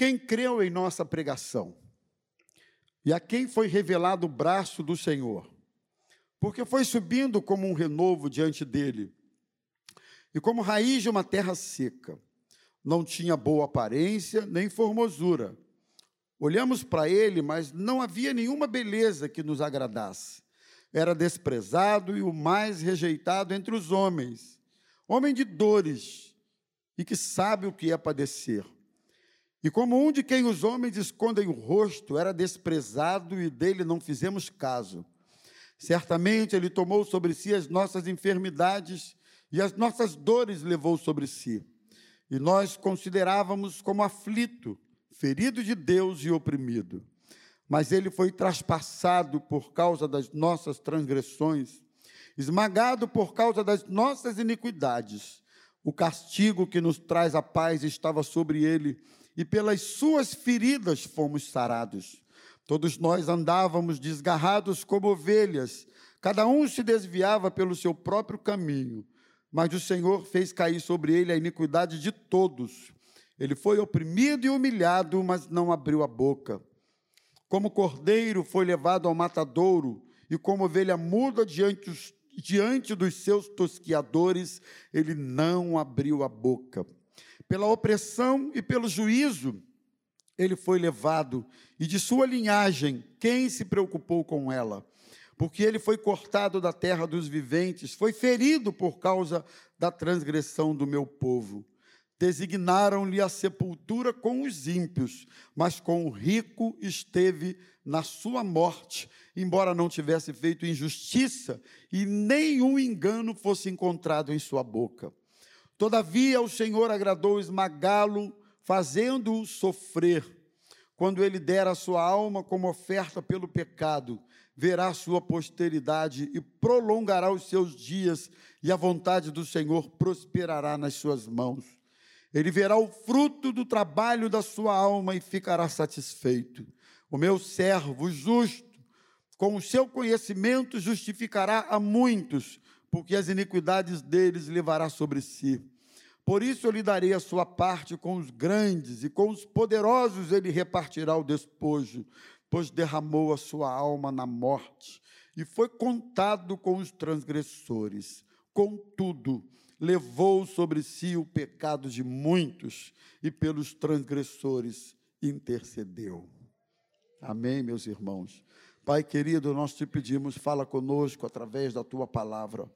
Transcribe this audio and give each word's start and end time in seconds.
quem 0.00 0.16
creu 0.16 0.62
em 0.62 0.70
nossa 0.70 1.04
pregação 1.04 1.76
e 3.04 3.12
a 3.12 3.20
quem 3.20 3.46
foi 3.46 3.66
revelado 3.66 4.24
o 4.24 4.30
braço 4.30 4.82
do 4.82 4.96
Senhor, 4.96 5.46
porque 6.40 6.64
foi 6.64 6.86
subindo 6.86 7.42
como 7.42 7.68
um 7.68 7.74
renovo 7.74 8.30
diante 8.30 8.64
dele, 8.64 9.12
e 10.34 10.40
como 10.40 10.62
raiz 10.62 11.02
de 11.02 11.10
uma 11.10 11.22
terra 11.22 11.54
seca. 11.54 12.18
Não 12.82 13.04
tinha 13.04 13.36
boa 13.36 13.66
aparência 13.66 14.46
nem 14.46 14.70
formosura. 14.70 15.54
Olhamos 16.38 16.82
para 16.82 17.06
ele, 17.06 17.42
mas 17.42 17.70
não 17.70 18.00
havia 18.00 18.32
nenhuma 18.32 18.66
beleza 18.66 19.28
que 19.28 19.42
nos 19.42 19.60
agradasse. 19.60 20.42
Era 20.94 21.14
desprezado 21.14 22.16
e 22.16 22.22
o 22.22 22.32
mais 22.32 22.80
rejeitado 22.80 23.52
entre 23.52 23.74
os 23.74 23.92
homens, 23.92 24.58
homem 25.06 25.34
de 25.34 25.44
dores 25.44 26.34
e 26.96 27.04
que 27.04 27.14
sabe 27.14 27.66
o 27.66 27.72
que 27.72 27.92
é 27.92 27.98
padecer. 27.98 28.64
E 29.62 29.70
como 29.70 30.02
um 30.02 30.10
de 30.10 30.22
quem 30.22 30.44
os 30.44 30.64
homens 30.64 30.96
escondem 30.96 31.46
o 31.46 31.52
rosto, 31.52 32.16
era 32.16 32.32
desprezado 32.32 33.40
e 33.40 33.50
dele 33.50 33.84
não 33.84 34.00
fizemos 34.00 34.48
caso. 34.48 35.04
Certamente 35.78 36.56
ele 36.56 36.70
tomou 36.70 37.04
sobre 37.04 37.34
si 37.34 37.54
as 37.54 37.68
nossas 37.68 38.06
enfermidades 38.06 39.16
e 39.52 39.60
as 39.60 39.74
nossas 39.74 40.14
dores 40.14 40.62
levou 40.62 40.96
sobre 40.96 41.26
si. 41.26 41.64
E 42.30 42.38
nós 42.38 42.76
considerávamos 42.76 43.82
como 43.82 44.02
aflito, 44.02 44.78
ferido 45.12 45.62
de 45.62 45.74
Deus 45.74 46.20
e 46.24 46.30
oprimido. 46.30 47.04
Mas 47.68 47.92
ele 47.92 48.10
foi 48.10 48.32
traspassado 48.32 49.40
por 49.40 49.72
causa 49.72 50.08
das 50.08 50.32
nossas 50.32 50.78
transgressões, 50.78 51.82
esmagado 52.36 53.06
por 53.06 53.34
causa 53.34 53.62
das 53.62 53.84
nossas 53.84 54.38
iniquidades. 54.38 55.42
O 55.84 55.92
castigo 55.92 56.66
que 56.66 56.80
nos 56.80 56.98
traz 56.98 57.34
a 57.34 57.42
paz 57.42 57.84
estava 57.84 58.22
sobre 58.22 58.64
ele 58.64 59.02
e 59.36 59.44
pelas 59.44 59.80
suas 59.80 60.34
feridas 60.34 61.04
fomos 61.04 61.50
sarados. 61.50 62.22
Todos 62.66 62.98
nós 62.98 63.28
andávamos 63.28 63.98
desgarrados 63.98 64.84
como 64.84 65.08
ovelhas, 65.08 65.86
cada 66.20 66.46
um 66.46 66.68
se 66.68 66.82
desviava 66.82 67.50
pelo 67.50 67.74
seu 67.74 67.94
próprio 67.94 68.38
caminho, 68.38 69.04
mas 69.50 69.72
o 69.74 69.80
Senhor 69.80 70.24
fez 70.24 70.52
cair 70.52 70.80
sobre 70.80 71.14
ele 71.14 71.32
a 71.32 71.36
iniquidade 71.36 72.00
de 72.00 72.12
todos. 72.12 72.92
Ele 73.38 73.56
foi 73.56 73.78
oprimido 73.78 74.46
e 74.46 74.50
humilhado, 74.50 75.22
mas 75.24 75.48
não 75.48 75.72
abriu 75.72 76.02
a 76.02 76.06
boca. 76.06 76.62
Como 77.48 77.70
cordeiro 77.70 78.44
foi 78.44 78.64
levado 78.64 79.08
ao 79.08 79.14
matadouro, 79.14 80.04
e 80.30 80.38
como 80.38 80.64
ovelha 80.64 80.96
muda 80.96 81.44
diante, 81.44 81.90
os, 81.90 82.14
diante 82.36 82.94
dos 82.94 83.14
seus 83.16 83.48
tosquiadores, 83.48 84.62
ele 84.92 85.14
não 85.14 85.76
abriu 85.76 86.22
a 86.22 86.28
boca 86.28 86.86
pela 87.50 87.66
opressão 87.66 88.52
e 88.54 88.62
pelo 88.62 88.88
juízo, 88.88 89.60
ele 90.38 90.54
foi 90.54 90.78
levado, 90.78 91.44
e 91.80 91.84
de 91.84 91.98
sua 91.98 92.24
linhagem, 92.24 93.02
quem 93.18 93.50
se 93.50 93.64
preocupou 93.64 94.24
com 94.24 94.52
ela? 94.52 94.86
Porque 95.36 95.64
ele 95.64 95.80
foi 95.80 95.98
cortado 95.98 96.60
da 96.60 96.72
terra 96.72 97.08
dos 97.08 97.26
viventes, 97.26 97.92
foi 97.92 98.12
ferido 98.12 98.72
por 98.72 99.00
causa 99.00 99.44
da 99.76 99.90
transgressão 99.90 100.76
do 100.76 100.86
meu 100.86 101.04
povo. 101.04 101.66
Designaram-lhe 102.20 103.20
a 103.20 103.28
sepultura 103.28 104.12
com 104.12 104.42
os 104.42 104.68
ímpios, 104.68 105.26
mas 105.52 105.80
com 105.80 106.06
o 106.06 106.10
rico 106.10 106.78
esteve 106.80 107.58
na 107.84 108.04
sua 108.04 108.44
morte, 108.44 109.10
embora 109.34 109.74
não 109.74 109.88
tivesse 109.88 110.32
feito 110.32 110.64
injustiça 110.64 111.60
e 111.90 112.06
nenhum 112.06 112.78
engano 112.78 113.34
fosse 113.34 113.68
encontrado 113.68 114.32
em 114.32 114.38
sua 114.38 114.62
boca. 114.62 115.12
Todavia 115.80 116.42
o 116.42 116.46
Senhor 116.46 116.90
agradou 116.90 117.40
esmagá-lo, 117.40 118.36
fazendo-o 118.60 119.46
sofrer. 119.46 120.22
Quando 120.94 121.24
ele 121.24 121.38
der 121.38 121.66
a 121.66 121.74
sua 121.74 122.02
alma 122.02 122.44
como 122.44 122.68
oferta 122.68 123.22
pelo 123.22 123.48
pecado, 123.48 124.20
verá 124.54 124.92
sua 124.92 125.22
posteridade 125.22 126.30
e 126.34 126.38
prolongará 126.38 127.32
os 127.32 127.48
seus 127.48 127.74
dias, 127.74 128.30
e 128.62 128.70
a 128.70 128.76
vontade 128.76 129.30
do 129.30 129.42
Senhor 129.42 129.88
prosperará 129.92 130.76
nas 130.76 130.92
suas 130.92 131.26
mãos. 131.26 131.64
Ele 132.34 132.50
verá 132.50 132.76
o 132.76 132.86
fruto 132.86 133.50
do 133.50 133.64
trabalho 133.64 134.28
da 134.28 134.42
sua 134.42 134.76
alma 134.76 135.14
e 135.14 135.20
ficará 135.20 135.66
satisfeito. 135.66 136.66
O 137.10 137.16
meu 137.16 137.38
servo 137.38 138.10
justo, 138.10 138.68
com 139.38 139.56
o 139.56 139.62
seu 139.62 139.88
conhecimento, 139.88 140.78
justificará 140.78 141.68
a 141.70 141.80
muitos, 141.80 142.60
porque 142.90 143.16
as 143.16 143.28
iniquidades 143.28 144.02
deles 144.02 144.46
levará 144.46 144.90
sobre 144.90 145.22
si. 145.22 145.69
Por 146.30 146.44
isso 146.44 146.68
eu 146.68 146.70
lhe 146.70 146.80
darei 146.80 147.12
a 147.12 147.18
sua 147.18 147.44
parte 147.44 147.96
com 147.96 148.14
os 148.14 148.30
grandes, 148.30 149.02
e 149.02 149.10
com 149.10 149.30
os 149.30 149.44
poderosos 149.44 150.30
ele 150.30 150.48
repartirá 150.48 151.16
o 151.16 151.24
despojo, 151.24 152.06
pois 152.48 152.70
derramou 152.70 153.32
a 153.32 153.36
sua 153.36 153.68
alma 153.68 154.12
na 154.12 154.24
morte, 154.26 155.02
e 155.36 155.44
foi 155.44 155.68
contado 155.68 156.56
com 156.56 156.76
os 156.76 156.92
transgressores. 156.92 158.24
Contudo, 158.54 159.42
levou 159.80 160.46
sobre 160.46 160.84
si 160.84 161.16
o 161.16 161.26
pecado 161.26 161.90
de 161.90 162.04
muitos, 162.04 162.92
e 163.20 163.28
pelos 163.28 163.74
transgressores 163.74 164.94
intercedeu. 165.20 166.30
Amém, 167.20 167.60
meus 167.60 167.88
irmãos. 167.88 168.44
Pai 168.84 169.02
querido, 169.02 169.52
nós 169.52 169.74
te 169.74 169.84
pedimos, 169.84 170.38
fala 170.38 170.64
conosco 170.64 171.26
através 171.26 171.74
da 171.74 171.82
tua 171.82 172.06
palavra. 172.06 172.70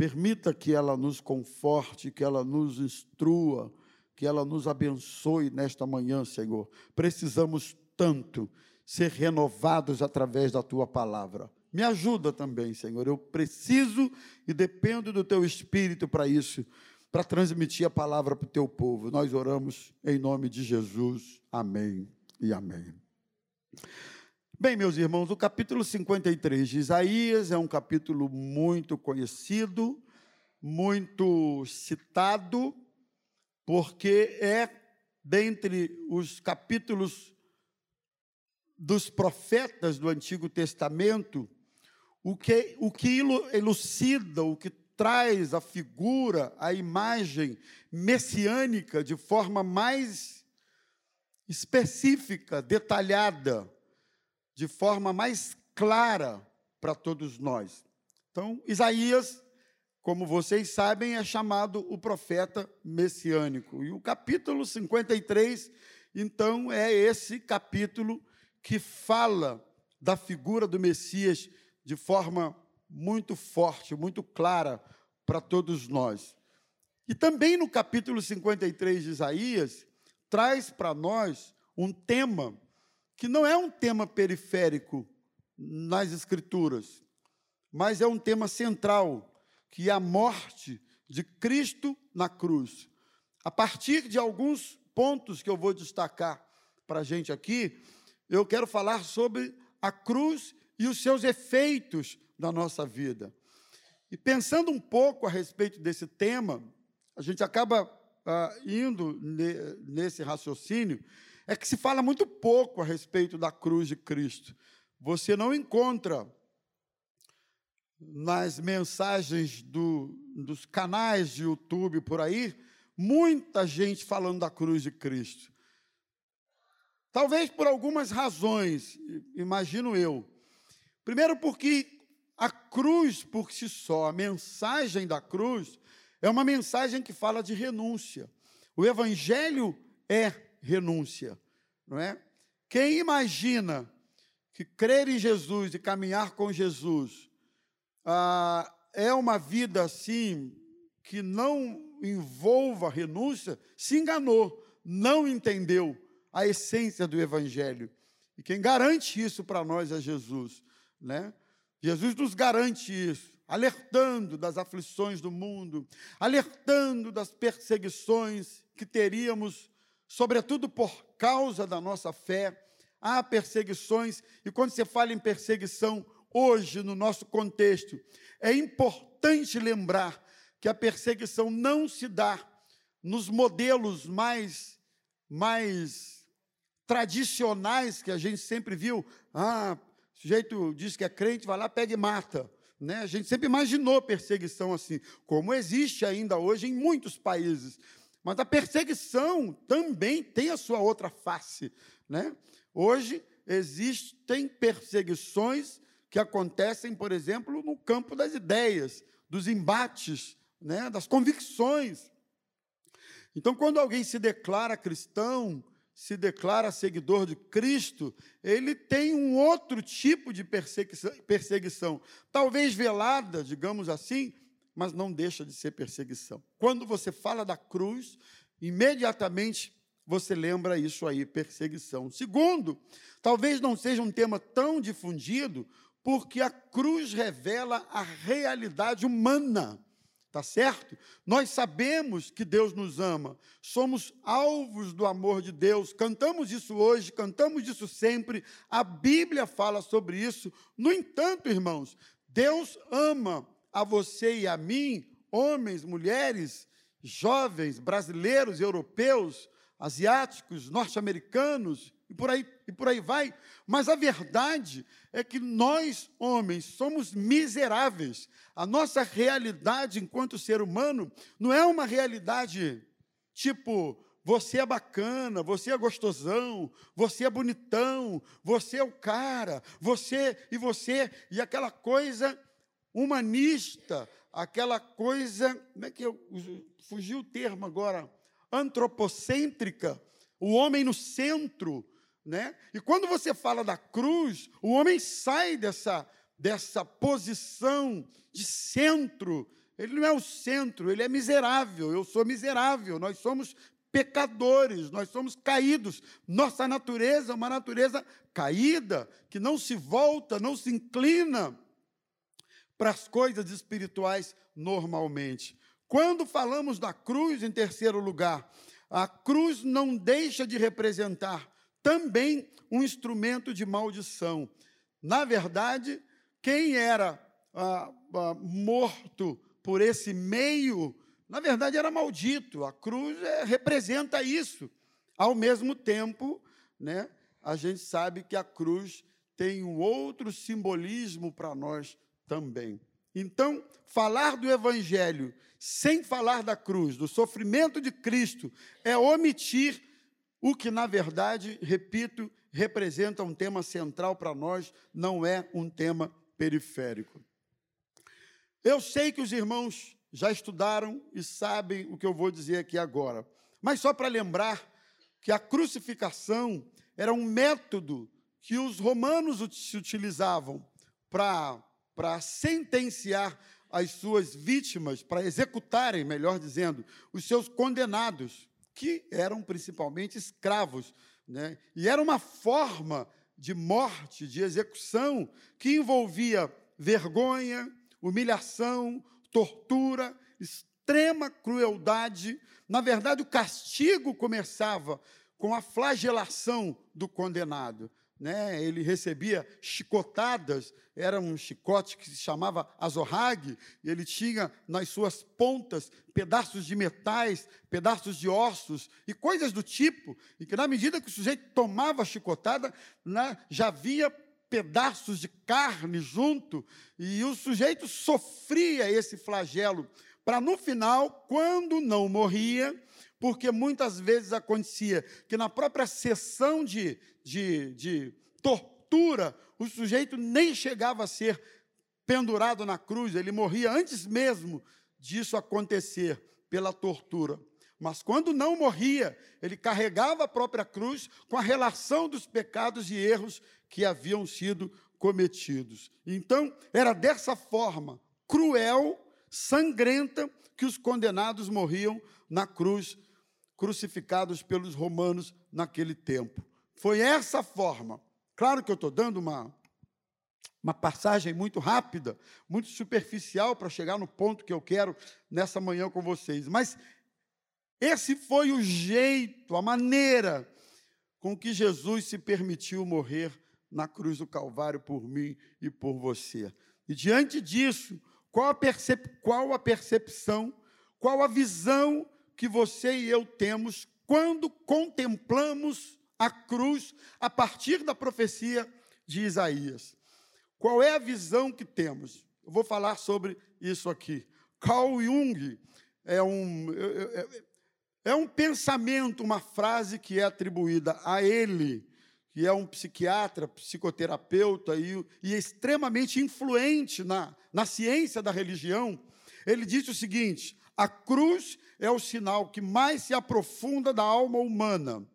Permita 0.00 0.54
que 0.54 0.72
ela 0.72 0.96
nos 0.96 1.20
conforte, 1.20 2.10
que 2.10 2.24
ela 2.24 2.42
nos 2.42 2.78
instrua, 2.78 3.70
que 4.16 4.24
ela 4.24 4.46
nos 4.46 4.66
abençoe 4.66 5.50
nesta 5.50 5.86
manhã, 5.86 6.24
Senhor. 6.24 6.66
Precisamos 6.96 7.76
tanto 7.98 8.48
ser 8.82 9.10
renovados 9.10 10.00
através 10.00 10.52
da 10.52 10.62
tua 10.62 10.86
palavra. 10.86 11.50
Me 11.70 11.82
ajuda 11.82 12.32
também, 12.32 12.72
Senhor. 12.72 13.06
Eu 13.06 13.18
preciso 13.18 14.10
e 14.48 14.54
dependo 14.54 15.12
do 15.12 15.22
teu 15.22 15.44
espírito 15.44 16.08
para 16.08 16.26
isso, 16.26 16.64
para 17.12 17.22
transmitir 17.22 17.86
a 17.86 17.90
palavra 17.90 18.34
para 18.34 18.46
o 18.46 18.50
teu 18.50 18.66
povo. 18.66 19.10
Nós 19.10 19.34
oramos 19.34 19.92
em 20.02 20.18
nome 20.18 20.48
de 20.48 20.62
Jesus. 20.62 21.42
Amém 21.52 22.08
e 22.40 22.54
amém. 22.54 22.94
Bem, 24.62 24.76
meus 24.76 24.98
irmãos, 24.98 25.30
o 25.30 25.36
capítulo 25.38 25.82
53 25.82 26.68
de 26.68 26.78
Isaías 26.80 27.50
é 27.50 27.56
um 27.56 27.66
capítulo 27.66 28.28
muito 28.28 28.98
conhecido, 28.98 29.98
muito 30.60 31.64
citado, 31.64 32.74
porque 33.64 34.38
é 34.38 34.68
dentre 35.24 35.98
os 36.10 36.40
capítulos 36.40 37.32
dos 38.76 39.08
profetas 39.08 39.98
do 39.98 40.10
Antigo 40.10 40.46
Testamento 40.46 41.48
o 42.22 42.36
que, 42.36 42.76
o 42.78 42.92
que 42.92 43.18
elucida, 43.54 44.42
o 44.42 44.54
que 44.54 44.68
traz 44.68 45.54
a 45.54 45.62
figura, 45.62 46.54
a 46.58 46.74
imagem 46.74 47.56
messiânica 47.90 49.02
de 49.02 49.16
forma 49.16 49.62
mais 49.62 50.44
específica, 51.48 52.60
detalhada 52.60 53.66
de 54.60 54.68
forma 54.68 55.10
mais 55.10 55.56
clara 55.74 56.46
para 56.82 56.94
todos 56.94 57.38
nós. 57.38 57.82
Então, 58.30 58.62
Isaías, 58.66 59.42
como 60.02 60.26
vocês 60.26 60.68
sabem, 60.68 61.16
é 61.16 61.24
chamado 61.24 61.86
o 61.90 61.96
profeta 61.96 62.68
messiânico. 62.84 63.82
E 63.82 63.90
o 63.90 63.98
capítulo 63.98 64.66
53, 64.66 65.72
então, 66.14 66.70
é 66.70 66.92
esse 66.92 67.40
capítulo 67.40 68.22
que 68.62 68.78
fala 68.78 69.66
da 69.98 70.14
figura 70.14 70.68
do 70.68 70.78
Messias 70.78 71.48
de 71.82 71.96
forma 71.96 72.54
muito 72.86 73.34
forte, 73.34 73.94
muito 73.94 74.22
clara 74.22 74.78
para 75.24 75.40
todos 75.40 75.88
nós. 75.88 76.36
E 77.08 77.14
também 77.14 77.56
no 77.56 77.66
capítulo 77.66 78.20
53 78.20 79.04
de 79.04 79.08
Isaías, 79.08 79.86
traz 80.28 80.68
para 80.68 80.92
nós 80.92 81.54
um 81.74 81.90
tema 81.90 82.54
que 83.20 83.28
não 83.28 83.44
é 83.44 83.54
um 83.54 83.70
tema 83.70 84.06
periférico 84.06 85.06
nas 85.58 86.10
Escrituras, 86.10 87.04
mas 87.70 88.00
é 88.00 88.06
um 88.06 88.18
tema 88.18 88.48
central, 88.48 89.44
que 89.70 89.90
é 89.90 89.92
a 89.92 90.00
morte 90.00 90.80
de 91.06 91.22
Cristo 91.22 91.94
na 92.14 92.30
cruz. 92.30 92.88
A 93.44 93.50
partir 93.50 94.08
de 94.08 94.16
alguns 94.16 94.78
pontos 94.94 95.42
que 95.42 95.50
eu 95.50 95.56
vou 95.58 95.74
destacar 95.74 96.42
para 96.86 97.00
a 97.00 97.02
gente 97.02 97.30
aqui, 97.30 97.84
eu 98.26 98.46
quero 98.46 98.66
falar 98.66 99.04
sobre 99.04 99.54
a 99.82 99.92
cruz 99.92 100.54
e 100.78 100.86
os 100.86 101.02
seus 101.02 101.22
efeitos 101.22 102.18
na 102.38 102.50
nossa 102.50 102.86
vida. 102.86 103.30
E 104.10 104.16
pensando 104.16 104.70
um 104.70 104.80
pouco 104.80 105.26
a 105.26 105.30
respeito 105.30 105.78
desse 105.78 106.06
tema, 106.06 106.64
a 107.14 107.20
gente 107.20 107.44
acaba 107.44 107.86
ah, 108.24 108.56
indo 108.64 109.18
ne, 109.20 109.74
nesse 109.86 110.22
raciocínio 110.22 111.04
é 111.46 111.56
que 111.56 111.66
se 111.66 111.76
fala 111.76 112.02
muito 112.02 112.26
pouco 112.26 112.80
a 112.80 112.84
respeito 112.84 113.36
da 113.36 113.50
cruz 113.50 113.88
de 113.88 113.96
Cristo. 113.96 114.54
Você 115.00 115.36
não 115.36 115.54
encontra 115.54 116.26
nas 117.98 118.58
mensagens 118.58 119.62
do, 119.62 120.14
dos 120.34 120.64
canais 120.64 121.30
de 121.30 121.42
YouTube 121.42 122.00
por 122.00 122.20
aí 122.20 122.54
muita 122.96 123.66
gente 123.66 124.04
falando 124.04 124.40
da 124.40 124.50
cruz 124.50 124.82
de 124.82 124.90
Cristo. 124.90 125.50
Talvez 127.12 127.50
por 127.50 127.66
algumas 127.66 128.10
razões, 128.10 128.98
imagino 129.34 129.96
eu. 129.96 130.28
Primeiro, 131.04 131.36
porque 131.36 131.98
a 132.36 132.50
cruz 132.50 133.24
por 133.24 133.50
si 133.50 133.68
só, 133.68 134.06
a 134.06 134.12
mensagem 134.12 135.06
da 135.06 135.20
cruz, 135.20 135.78
é 136.22 136.28
uma 136.28 136.44
mensagem 136.44 137.02
que 137.02 137.12
fala 137.12 137.42
de 137.42 137.54
renúncia. 137.54 138.30
O 138.76 138.84
evangelho 138.86 139.76
é 140.08 140.30
renúncia, 140.60 141.38
não 141.86 141.98
é? 141.98 142.20
Quem 142.68 142.98
imagina 142.98 143.90
que 144.52 144.64
crer 144.64 145.08
em 145.08 145.18
Jesus 145.18 145.74
e 145.74 145.78
caminhar 145.78 146.32
com 146.32 146.52
Jesus 146.52 147.30
ah, 148.04 148.72
é 148.92 149.12
uma 149.12 149.38
vida 149.38 149.82
assim 149.82 150.56
que 151.02 151.22
não 151.22 151.82
envolva 152.02 152.88
renúncia, 152.88 153.58
se 153.76 153.98
enganou, 153.98 154.64
não 154.84 155.26
entendeu 155.26 155.96
a 156.32 156.46
essência 156.46 157.06
do 157.06 157.20
evangelho. 157.20 157.90
E 158.38 158.42
quem 158.42 158.60
garante 158.60 159.22
isso 159.22 159.44
para 159.44 159.64
nós 159.64 159.92
é 159.92 160.00
Jesus, 160.00 160.62
né? 161.00 161.32
Jesus 161.82 162.14
nos 162.14 162.34
garante 162.34 162.92
isso, 162.92 163.32
alertando 163.48 164.36
das 164.36 164.56
aflições 164.58 165.20
do 165.20 165.30
mundo, 165.30 165.86
alertando 166.18 167.10
das 167.10 167.30
perseguições 167.30 168.62
que 168.76 168.86
teríamos, 168.86 169.70
sobretudo 170.10 170.68
por 170.68 171.06
causa 171.16 171.68
da 171.68 171.80
nossa 171.80 172.12
fé. 172.12 172.66
Há 173.00 173.22
perseguições, 173.22 174.20
e 174.44 174.50
quando 174.50 174.70
você 174.70 174.84
fala 174.84 175.12
em 175.12 175.18
perseguição, 175.18 176.04
hoje, 176.34 176.82
no 176.82 176.96
nosso 176.96 177.24
contexto, 177.24 177.98
é 178.40 178.52
importante 178.52 179.58
lembrar 179.60 180.20
que 180.60 180.68
a 180.68 180.74
perseguição 180.74 181.48
não 181.48 181.88
se 181.88 182.08
dá 182.08 182.44
nos 183.00 183.28
modelos 183.28 184.04
mais, 184.04 184.80
mais 185.28 186.26
tradicionais 186.88 188.02
que 188.02 188.10
a 188.10 188.18
gente 188.18 188.38
sempre 188.38 188.74
viu. 188.74 189.06
Ah, 189.32 189.78
o 190.16 190.20
sujeito 190.20 190.74
diz 190.74 190.96
que 190.96 191.04
é 191.04 191.08
crente, 191.08 191.46
vai 191.46 191.56
lá, 191.56 191.68
pega 191.68 191.94
e 191.94 191.96
mata. 191.96 192.50
Né? 192.80 192.96
A 192.96 193.06
gente 193.06 193.28
sempre 193.28 193.46
imaginou 193.46 194.02
perseguição 194.02 194.74
assim, 194.74 195.00
como 195.24 195.54
existe 195.54 196.04
ainda 196.04 196.36
hoje 196.36 196.66
em 196.66 196.74
muitos 196.74 197.16
países. 197.16 197.78
Mas 198.22 198.38
a 198.38 198.44
perseguição 198.44 199.52
também 199.66 200.22
tem 200.22 200.50
a 200.50 200.56
sua 200.56 200.78
outra 200.78 201.08
face. 201.08 201.72
Né? 202.08 202.34
Hoje 202.74 203.22
existem 203.46 204.46
perseguições 204.46 205.80
que 206.10 206.18
acontecem, 206.18 206.94
por 206.94 207.12
exemplo, 207.12 207.62
no 207.62 207.76
campo 207.76 208.14
das 208.14 208.34
ideias, 208.34 209.02
dos 209.28 209.48
embates, 209.48 210.36
né? 210.60 210.90
das 210.90 211.06
convicções. 211.06 212.10
Então, 213.34 213.54
quando 213.54 213.78
alguém 213.78 214.02
se 214.02 214.18
declara 214.18 214.76
cristão, 214.76 215.64
se 215.94 216.16
declara 216.16 216.72
seguidor 216.72 217.26
de 217.26 217.36
Cristo, 217.36 218.14
ele 218.42 218.74
tem 218.74 219.14
um 219.14 219.36
outro 219.36 219.82
tipo 219.82 220.32
de 220.32 220.42
perseguição, 220.42 221.12
perseguição, 221.26 222.00
talvez 222.32 222.74
velada, 222.74 223.44
digamos 223.44 223.88
assim, 223.88 224.32
mas 224.80 224.94
não 224.94 225.12
deixa 225.12 225.44
de 225.44 225.52
ser 225.52 225.72
perseguição. 225.72 226.42
Quando 226.58 226.86
você 226.86 227.12
fala 227.12 227.44
da 227.44 227.54
cruz, 227.54 228.16
imediatamente 228.62 229.78
você 230.06 230.34
lembra 230.34 230.78
isso 230.78 231.06
aí, 231.06 231.26
perseguição. 231.26 232.10
Segundo, 232.10 232.80
talvez 233.20 233.60
não 233.60 233.76
seja 233.76 234.00
um 234.00 234.10
tema 234.10 234.38
tão 234.38 234.80
difundido, 234.80 235.68
porque 236.02 236.40
a 236.40 236.48
cruz 236.48 237.12
revela 237.12 237.86
a 237.90 238.00
realidade 238.00 239.04
humana 239.04 239.78
Tá 240.32 240.44
certo? 240.44 240.96
Nós 241.26 241.50
sabemos 241.50 242.30
que 242.30 242.44
Deus 242.44 242.72
nos 242.72 243.00
ama, 243.00 243.36
somos 243.60 244.14
alvos 244.22 244.92
do 244.92 245.04
amor 245.04 245.42
de 245.42 245.50
Deus, 245.50 245.92
cantamos 245.92 246.52
isso 246.52 246.76
hoje, 246.76 247.10
cantamos 247.10 247.66
isso 247.66 247.88
sempre, 247.88 248.44
a 248.70 248.84
Bíblia 248.84 249.44
fala 249.44 249.82
sobre 249.82 250.18
isso. 250.18 250.52
No 250.78 250.92
entanto, 250.92 251.48
irmãos, 251.48 251.98
Deus 252.28 252.78
ama 252.92 253.44
a 253.72 253.84
você 253.84 254.40
e 254.40 254.46
a 254.46 254.56
mim, 254.56 255.04
homens, 255.30 255.84
mulheres, 255.84 256.66
jovens, 257.02 257.78
brasileiros, 257.78 258.60
europeus, 258.60 259.48
asiáticos, 259.78 260.68
norte-americanos, 260.68 261.92
e 262.08 262.14
por 262.14 262.28
aí 262.28 262.44
e 262.66 262.72
por 262.72 262.88
aí 262.88 263.00
vai. 263.00 263.32
Mas 263.66 263.88
a 263.88 263.94
verdade 263.94 264.84
é 265.12 265.24
que 265.24 265.38
nós, 265.38 266.10
homens, 266.18 266.64
somos 266.64 267.12
miseráveis. 267.12 268.28
A 268.54 268.66
nossa 268.66 269.02
realidade 269.02 269.98
enquanto 269.98 270.38
ser 270.38 270.60
humano 270.60 271.10
não 271.38 271.52
é 271.52 271.64
uma 271.64 271.86
realidade 271.86 272.84
tipo, 273.32 274.04
você 274.22 274.58
é 274.58 274.66
bacana, 274.66 275.42
você 275.42 275.72
é 275.72 275.78
gostosão, 275.78 276.70
você 276.94 277.24
é 277.24 277.30
bonitão, 277.30 278.22
você 278.44 278.76
é 278.76 278.82
o 278.82 278.92
cara, 278.92 279.62
você 279.80 280.36
e 280.50 280.58
você, 280.58 281.10
e 281.30 281.40
aquela 281.40 281.70
coisa 281.70 282.38
humanista, 282.94 284.08
aquela 284.32 284.78
coisa, 284.78 285.54
como 285.72 285.86
é 285.86 285.90
que 285.90 286.04
eu 286.04 286.18
fugiu 286.88 287.20
o 287.20 287.24
termo 287.24 287.66
agora? 287.66 288.10
Antropocêntrica, 288.52 290.00
o 290.38 290.52
homem 290.52 290.84
no 290.84 290.94
centro, 290.94 291.84
né? 292.24 292.54
E 292.74 292.80
quando 292.80 293.06
você 293.06 293.34
fala 293.34 293.64
da 293.64 293.76
cruz, 293.76 294.50
o 294.62 294.70
homem 294.70 294.98
sai 294.98 295.56
dessa, 295.56 296.08
dessa 296.38 296.84
posição 296.84 298.06
de 298.32 298.44
centro. 298.44 299.48
Ele 299.78 299.94
não 299.94 300.04
é 300.04 300.12
o 300.12 300.20
centro, 300.20 300.90
ele 300.90 301.02
é 301.02 301.08
miserável. 301.08 301.92
Eu 301.92 302.04
sou 302.04 302.24
miserável, 302.24 302.98
nós 302.98 303.18
somos 303.18 303.56
pecadores, 303.90 304.90
nós 304.90 305.08
somos 305.08 305.34
caídos. 305.34 306.02
Nossa 306.26 306.68
natureza 306.68 307.32
é 307.32 307.34
uma 307.34 307.48
natureza 307.48 308.04
caída, 308.32 309.08
que 309.28 309.38
não 309.38 309.58
se 309.58 309.74
volta, 309.74 310.38
não 310.38 310.56
se 310.56 310.70
inclina 310.70 311.58
para 312.80 312.88
as 312.88 313.06
coisas 313.06 313.50
espirituais 313.50 314.34
normalmente. 314.56 315.54
Quando 315.86 316.24
falamos 316.24 316.78
da 316.78 316.94
cruz, 316.94 317.42
em 317.42 317.50
terceiro 317.50 318.00
lugar, 318.00 318.50
a 318.88 319.06
cruz 319.06 319.62
não 319.62 319.94
deixa 319.94 320.46
de 320.46 320.56
representar 320.56 321.46
também 321.82 322.50
um 322.72 322.82
instrumento 322.82 323.52
de 323.52 323.66
maldição. 323.66 324.48
Na 325.02 325.26
verdade, 325.26 326.02
quem 326.40 326.74
era 326.74 327.22
ah, 327.52 327.92
ah, 328.14 328.34
morto 328.40 329.38
por 329.62 329.82
esse 329.82 330.14
meio, 330.14 330.96
na 331.28 331.38
verdade 331.38 331.76
era 331.76 331.90
maldito. 331.90 332.64
A 332.64 332.72
cruz 332.72 333.22
é, 333.22 333.44
representa 333.44 334.22
isso. 334.22 334.70
Ao 335.18 335.34
mesmo 335.34 335.74
tempo, 335.74 336.40
né, 336.78 337.10
a 337.42 337.56
gente 337.56 337.80
sabe 337.80 338.22
que 338.22 338.36
a 338.36 338.42
cruz 338.42 339.04
tem 339.36 339.62
um 339.62 339.76
outro 339.76 340.32
simbolismo 340.32 341.30
para 341.30 341.54
nós 341.54 341.98
também. 342.30 342.80
Então, 343.12 343.64
falar 343.86 344.36
do 344.36 344.48
Evangelho 344.48 345.34
sem 345.58 346.04
falar 346.04 346.44
da 346.44 346.54
cruz, 346.54 346.96
do 346.96 347.08
sofrimento 347.08 347.80
de 347.80 347.90
Cristo, 347.90 348.52
é 348.84 348.96
omitir 348.96 349.82
o 350.40 350.54
que, 350.54 350.70
na 350.70 350.86
verdade, 350.86 351.58
repito, 351.60 352.30
representa 352.52 353.24
um 353.24 353.34
tema 353.34 353.64
central 353.64 354.14
para 354.14 354.32
nós, 354.32 354.72
não 354.94 355.26
é 355.26 355.50
um 355.52 355.68
tema 355.68 356.14
periférico. 356.38 357.20
Eu 358.62 358.80
sei 358.80 359.10
que 359.10 359.20
os 359.20 359.32
irmãos 359.32 359.96
já 360.12 360.30
estudaram 360.30 361.02
e 361.12 361.24
sabem 361.24 361.92
o 361.92 361.98
que 361.98 362.06
eu 362.06 362.14
vou 362.14 362.30
dizer 362.30 362.58
aqui 362.58 362.78
agora, 362.78 363.26
mas 363.60 363.80
só 363.80 363.92
para 363.92 364.06
lembrar 364.06 364.62
que 365.20 365.32
a 365.32 365.38
crucificação 365.38 366.64
era 366.96 367.12
um 367.12 367.24
método 367.24 368.08
que 368.40 368.56
os 368.56 368.78
romanos 368.78 369.40
se 369.52 369.76
utilizavam 369.76 370.64
para 371.10 371.62
sentenciar 372.20 373.38
as 373.70 373.92
suas 373.92 374.34
vítimas, 374.34 375.02
para 375.02 375.24
executarem, 375.24 376.04
melhor 376.04 376.38
dizendo, 376.38 376.84
os 377.12 377.24
seus 377.24 377.48
condenados 377.48 378.48
que 378.74 379.06
eram 379.10 379.42
principalmente 379.42 380.18
escravos. 380.18 380.94
Né? 381.26 381.56
E 381.76 381.88
era 381.88 382.02
uma 382.02 382.18
forma 382.18 383.08
de 383.38 383.54
morte, 383.54 384.26
de 384.26 384.42
execução, 384.42 385.30
que 385.58 385.76
envolvia 385.76 386.52
vergonha, 386.78 387.70
humilhação, 388.02 389.04
tortura, 389.30 390.16
extrema 390.40 391.30
crueldade. 391.30 392.40
Na 392.68 392.80
verdade, 392.80 393.22
o 393.22 393.26
castigo 393.26 394.14
começava 394.14 395.00
com 395.38 395.54
a 395.54 395.62
flagelação 395.62 396.76
do 396.94 397.08
condenado 397.08 397.90
né, 398.20 398.62
ele 398.62 398.82
recebia 398.82 399.48
chicotadas, 399.62 400.74
era 400.94 401.18
um 401.18 401.38
chicote 401.38 401.96
que 401.96 402.10
se 402.10 402.16
chamava 402.16 402.68
azorrague, 402.78 403.56
ele 403.82 404.04
tinha 404.04 404.52
nas 404.68 404.90
suas 404.90 405.22
pontas 405.22 405.90
pedaços 406.12 406.66
de 406.66 406.76
metais, 406.76 407.48
pedaços 407.70 408.18
de 408.18 408.28
ossos 408.28 408.90
e 409.08 409.14
coisas 409.14 409.52
do 409.52 409.62
tipo, 409.62 410.14
e 410.38 410.44
que 410.44 410.54
na 410.54 410.68
medida 410.68 411.00
que 411.00 411.08
o 411.08 411.12
sujeito 411.12 411.54
tomava 411.54 412.02
a 412.02 412.04
chicotada, 412.04 412.74
né, 413.02 413.38
já 413.48 413.68
havia 413.68 414.10
pedaços 414.50 415.20
de 415.20 415.28
carne 415.28 416.00
junto, 416.00 416.66
e 416.98 417.24
o 417.24 417.34
sujeito 417.34 417.88
sofria 417.88 418.90
esse 418.90 419.16
flagelo, 419.16 419.88
para 420.24 420.40
no 420.40 420.56
final, 420.56 421.26
quando 421.28 421.80
não 421.80 422.08
morria, 422.08 422.74
porque 423.18 423.50
muitas 423.50 424.00
vezes 424.00 424.32
acontecia 424.32 425.02
que 425.28 425.36
na 425.36 425.48
própria 425.48 425.86
sessão 425.86 426.64
de, 426.64 426.98
de, 427.22 427.74
de 427.74 428.14
tortura, 428.42 429.36
o 429.58 429.66
sujeito 429.66 430.16
nem 430.16 430.54
chegava 430.54 431.04
a 431.04 431.06
ser 431.06 431.40
pendurado 432.06 432.64
na 432.66 432.78
cruz, 432.78 433.14
ele 433.14 433.30
morria 433.30 433.70
antes 433.70 434.06
mesmo 434.06 434.62
disso 434.98 435.36
acontecer 435.36 436.20
pela 436.48 436.72
tortura. 436.72 437.38
Mas 437.78 438.02
quando 438.02 438.32
não 438.32 438.56
morria, 438.56 439.16
ele 439.40 439.56
carregava 439.56 440.24
a 440.24 440.28
própria 440.28 440.64
cruz 440.64 441.08
com 441.28 441.38
a 441.38 441.40
relação 441.40 442.08
dos 442.08 442.26
pecados 442.26 442.90
e 442.90 442.96
erros 442.96 443.40
que 443.68 443.84
haviam 443.84 444.26
sido 444.26 444.70
cometidos. 444.98 445.90
Então, 446.06 446.54
era 446.74 446.92
dessa 446.92 447.34
forma, 447.34 447.98
cruel, 448.28 448.98
sangrenta, 449.30 450.28
que 450.56 450.66
os 450.66 450.76
condenados 450.76 451.48
morriam 451.48 452.02
na 452.28 452.46
cruz, 452.46 452.98
crucificados 453.56 454.42
pelos 454.42 454.74
romanos 454.74 455.32
naquele 455.50 455.94
tempo. 455.94 456.44
Foi 456.74 457.00
essa 457.00 457.42
forma. 457.42 458.00
Claro 458.34 458.62
que 458.62 458.70
eu 458.70 458.74
estou 458.74 458.90
dando 458.90 459.18
uma, 459.18 459.54
uma 460.62 460.74
passagem 460.74 461.32
muito 461.32 461.60
rápida, 461.60 462.18
muito 462.48 462.68
superficial 462.68 463.54
para 463.54 463.70
chegar 463.70 463.98
no 463.98 464.06
ponto 464.06 464.44
que 464.44 464.52
eu 464.52 464.60
quero 464.60 464.96
nessa 465.30 465.60
manhã 465.60 465.88
com 465.88 466.02
vocês, 466.02 466.48
mas 466.48 466.76
esse 467.80 468.14
foi 468.14 468.52
o 468.52 468.62
jeito, 468.62 469.56
a 469.56 469.62
maneira 469.62 470.46
com 471.18 471.36
que 471.36 471.52
Jesus 471.52 472.06
se 472.06 472.18
permitiu 472.18 472.84
morrer 472.84 473.32
na 473.70 473.86
cruz 473.86 474.18
do 474.18 474.26
Calvário 474.26 474.80
por 474.80 475.06
mim 475.06 475.36
e 475.60 475.70
por 475.70 475.98
você. 475.98 476.52
E 476.88 476.94
diante 476.94 477.40
disso, 477.40 478.00
qual 478.30 478.48
a, 478.48 478.54
percep 478.54 479.08
qual 479.22 479.52
a 479.52 479.58
percepção, 479.58 480.54
qual 480.98 481.22
a 481.22 481.26
visão 481.26 482.08
que 482.36 482.48
você 482.48 482.92
e 482.92 483.08
eu 483.08 483.24
temos 483.24 483.86
quando 484.06 484.48
contemplamos 484.48 485.98
a 486.18 486.30
cruz 486.30 486.94
a 487.18 487.28
partir 487.28 487.82
da 487.82 487.94
profecia 487.94 488.68
de 489.06 489.20
Isaías? 489.20 489.96
Qual 490.58 490.82
é 490.82 490.94
a 490.94 490.98
visão 490.98 491.50
que 491.50 491.64
temos? 491.64 492.26
Eu 492.44 492.52
vou 492.52 492.62
falar 492.62 492.96
sobre 492.96 493.36
isso 493.60 493.88
aqui. 493.88 494.26
Carl 494.60 495.00
Jung 495.02 495.58
é 496.04 496.22
um, 496.22 496.72
é, 496.72 497.20
é, 497.20 497.28
é 498.04 498.14
um 498.14 498.26
pensamento, 498.26 499.22
uma 499.22 499.40
frase 499.40 499.98
que 499.98 500.20
é 500.20 500.24
atribuída 500.24 501.00
a 501.04 501.22
ele, 501.22 501.88
que 502.32 502.46
é 502.46 502.52
um 502.52 502.66
psiquiatra, 502.66 503.48
psicoterapeuta 503.48 504.76
e, 504.76 505.04
e 505.22 505.34
extremamente 505.34 506.20
influente 506.20 507.02
na, 507.02 507.34
na 507.52 507.66
ciência 507.66 508.22
da 508.22 508.30
religião. 508.30 508.98
Ele 509.46 509.66
disse 509.66 509.90
o 509.90 509.94
seguinte: 509.94 510.56
a 510.76 510.88
cruz 510.88 511.58
é 511.78 511.90
o 511.90 511.98
sinal 511.98 512.48
que 512.48 512.60
mais 512.60 513.02
se 513.02 513.14
aprofunda 513.14 513.92
da 513.92 514.02
alma 514.02 514.38
humana 514.38 515.06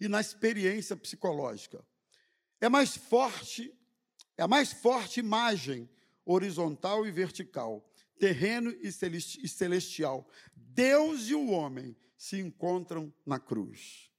e 0.00 0.08
na 0.08 0.20
experiência 0.20 0.96
psicológica. 0.96 1.84
É 2.60 2.68
mais 2.68 2.96
forte, 2.96 3.74
é 4.36 4.42
a 4.42 4.48
mais 4.48 4.72
forte 4.72 5.20
imagem 5.20 5.88
horizontal 6.24 7.06
e 7.06 7.10
vertical, 7.10 7.84
terreno 8.18 8.70
e 8.82 8.92
celestial, 9.48 10.28
Deus 10.54 11.28
e 11.28 11.34
o 11.34 11.50
homem 11.50 11.96
se 12.16 12.38
encontram 12.38 13.12
na 13.24 13.38
cruz. 13.38 14.10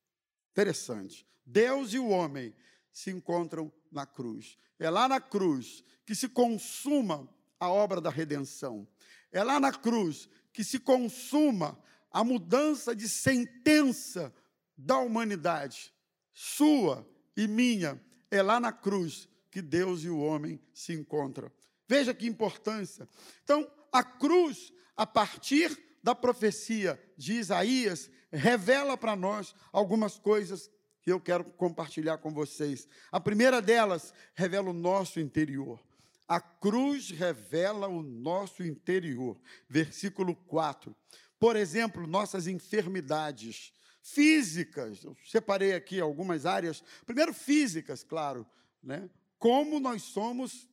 Interessante. 0.52 1.28
Deus 1.52 1.94
e 1.94 2.00
o 2.00 2.10
homem 2.10 2.54
se 2.92 3.10
encontram 3.10 3.72
na 3.92 4.06
cruz. 4.06 4.58
É 4.78 4.90
lá 4.90 5.08
na 5.08 5.20
cruz 5.20 5.84
que 6.06 6.14
se 6.14 6.30
consuma 6.30 7.28
a 7.60 7.70
obra 7.70 8.00
da 8.00 8.10
redenção. 8.10 8.88
É 9.32 9.44
lá 9.44 9.60
na 9.60 9.72
cruz 9.72 10.30
que 10.54 10.64
se 10.64 10.80
consuma 10.80 11.78
a 12.12 12.24
mudança 12.24 12.96
de 12.96 13.10
sentença 13.10 14.34
da 14.78 14.98
humanidade, 15.00 15.94
sua 16.34 17.08
e 17.36 17.48
minha. 17.48 18.00
É 18.30 18.42
lá 18.44 18.60
na 18.60 18.72
cruz 18.72 19.28
que 19.50 19.62
Deus 19.62 20.04
e 20.04 20.10
o 20.10 20.20
homem 20.20 20.62
se 20.72 20.94
encontram. 20.94 21.52
Veja 21.88 22.14
que 22.14 22.28
importância. 22.28 23.10
Então, 23.44 23.70
a 23.92 24.04
cruz, 24.04 24.72
a 24.96 25.08
partir 25.08 25.76
da 26.04 26.14
profecia 26.14 27.02
de 27.18 27.34
Isaías 27.34 28.10
revela 28.32 28.96
para 28.96 29.16
nós 29.16 29.56
algumas 29.72 30.20
coisas 30.20 30.70
eu 31.10 31.20
quero 31.20 31.44
compartilhar 31.44 32.18
com 32.18 32.34
vocês. 32.34 32.88
A 33.12 33.20
primeira 33.20 33.62
delas 33.62 34.14
revela 34.34 34.70
o 34.70 34.74
nosso 34.74 35.20
interior. 35.20 35.80
A 36.28 36.40
cruz 36.40 37.10
revela 37.10 37.88
o 37.88 38.02
nosso 38.02 38.64
interior. 38.64 39.40
Versículo 39.68 40.36
4. 40.36 40.96
Por 41.40 41.56
exemplo, 41.56 42.06
nossas 42.06 42.48
enfermidades 42.48 43.74
físicas. 44.02 45.04
Eu 45.04 45.16
separei 45.26 45.74
aqui 45.74 46.00
algumas 46.00 46.46
áreas. 46.46 46.84
Primeiro, 47.06 47.34
físicas, 47.34 48.04
claro. 48.04 48.46
Né? 48.84 49.10
Como 49.38 49.80
nós 49.80 50.04
somos, 50.04 50.70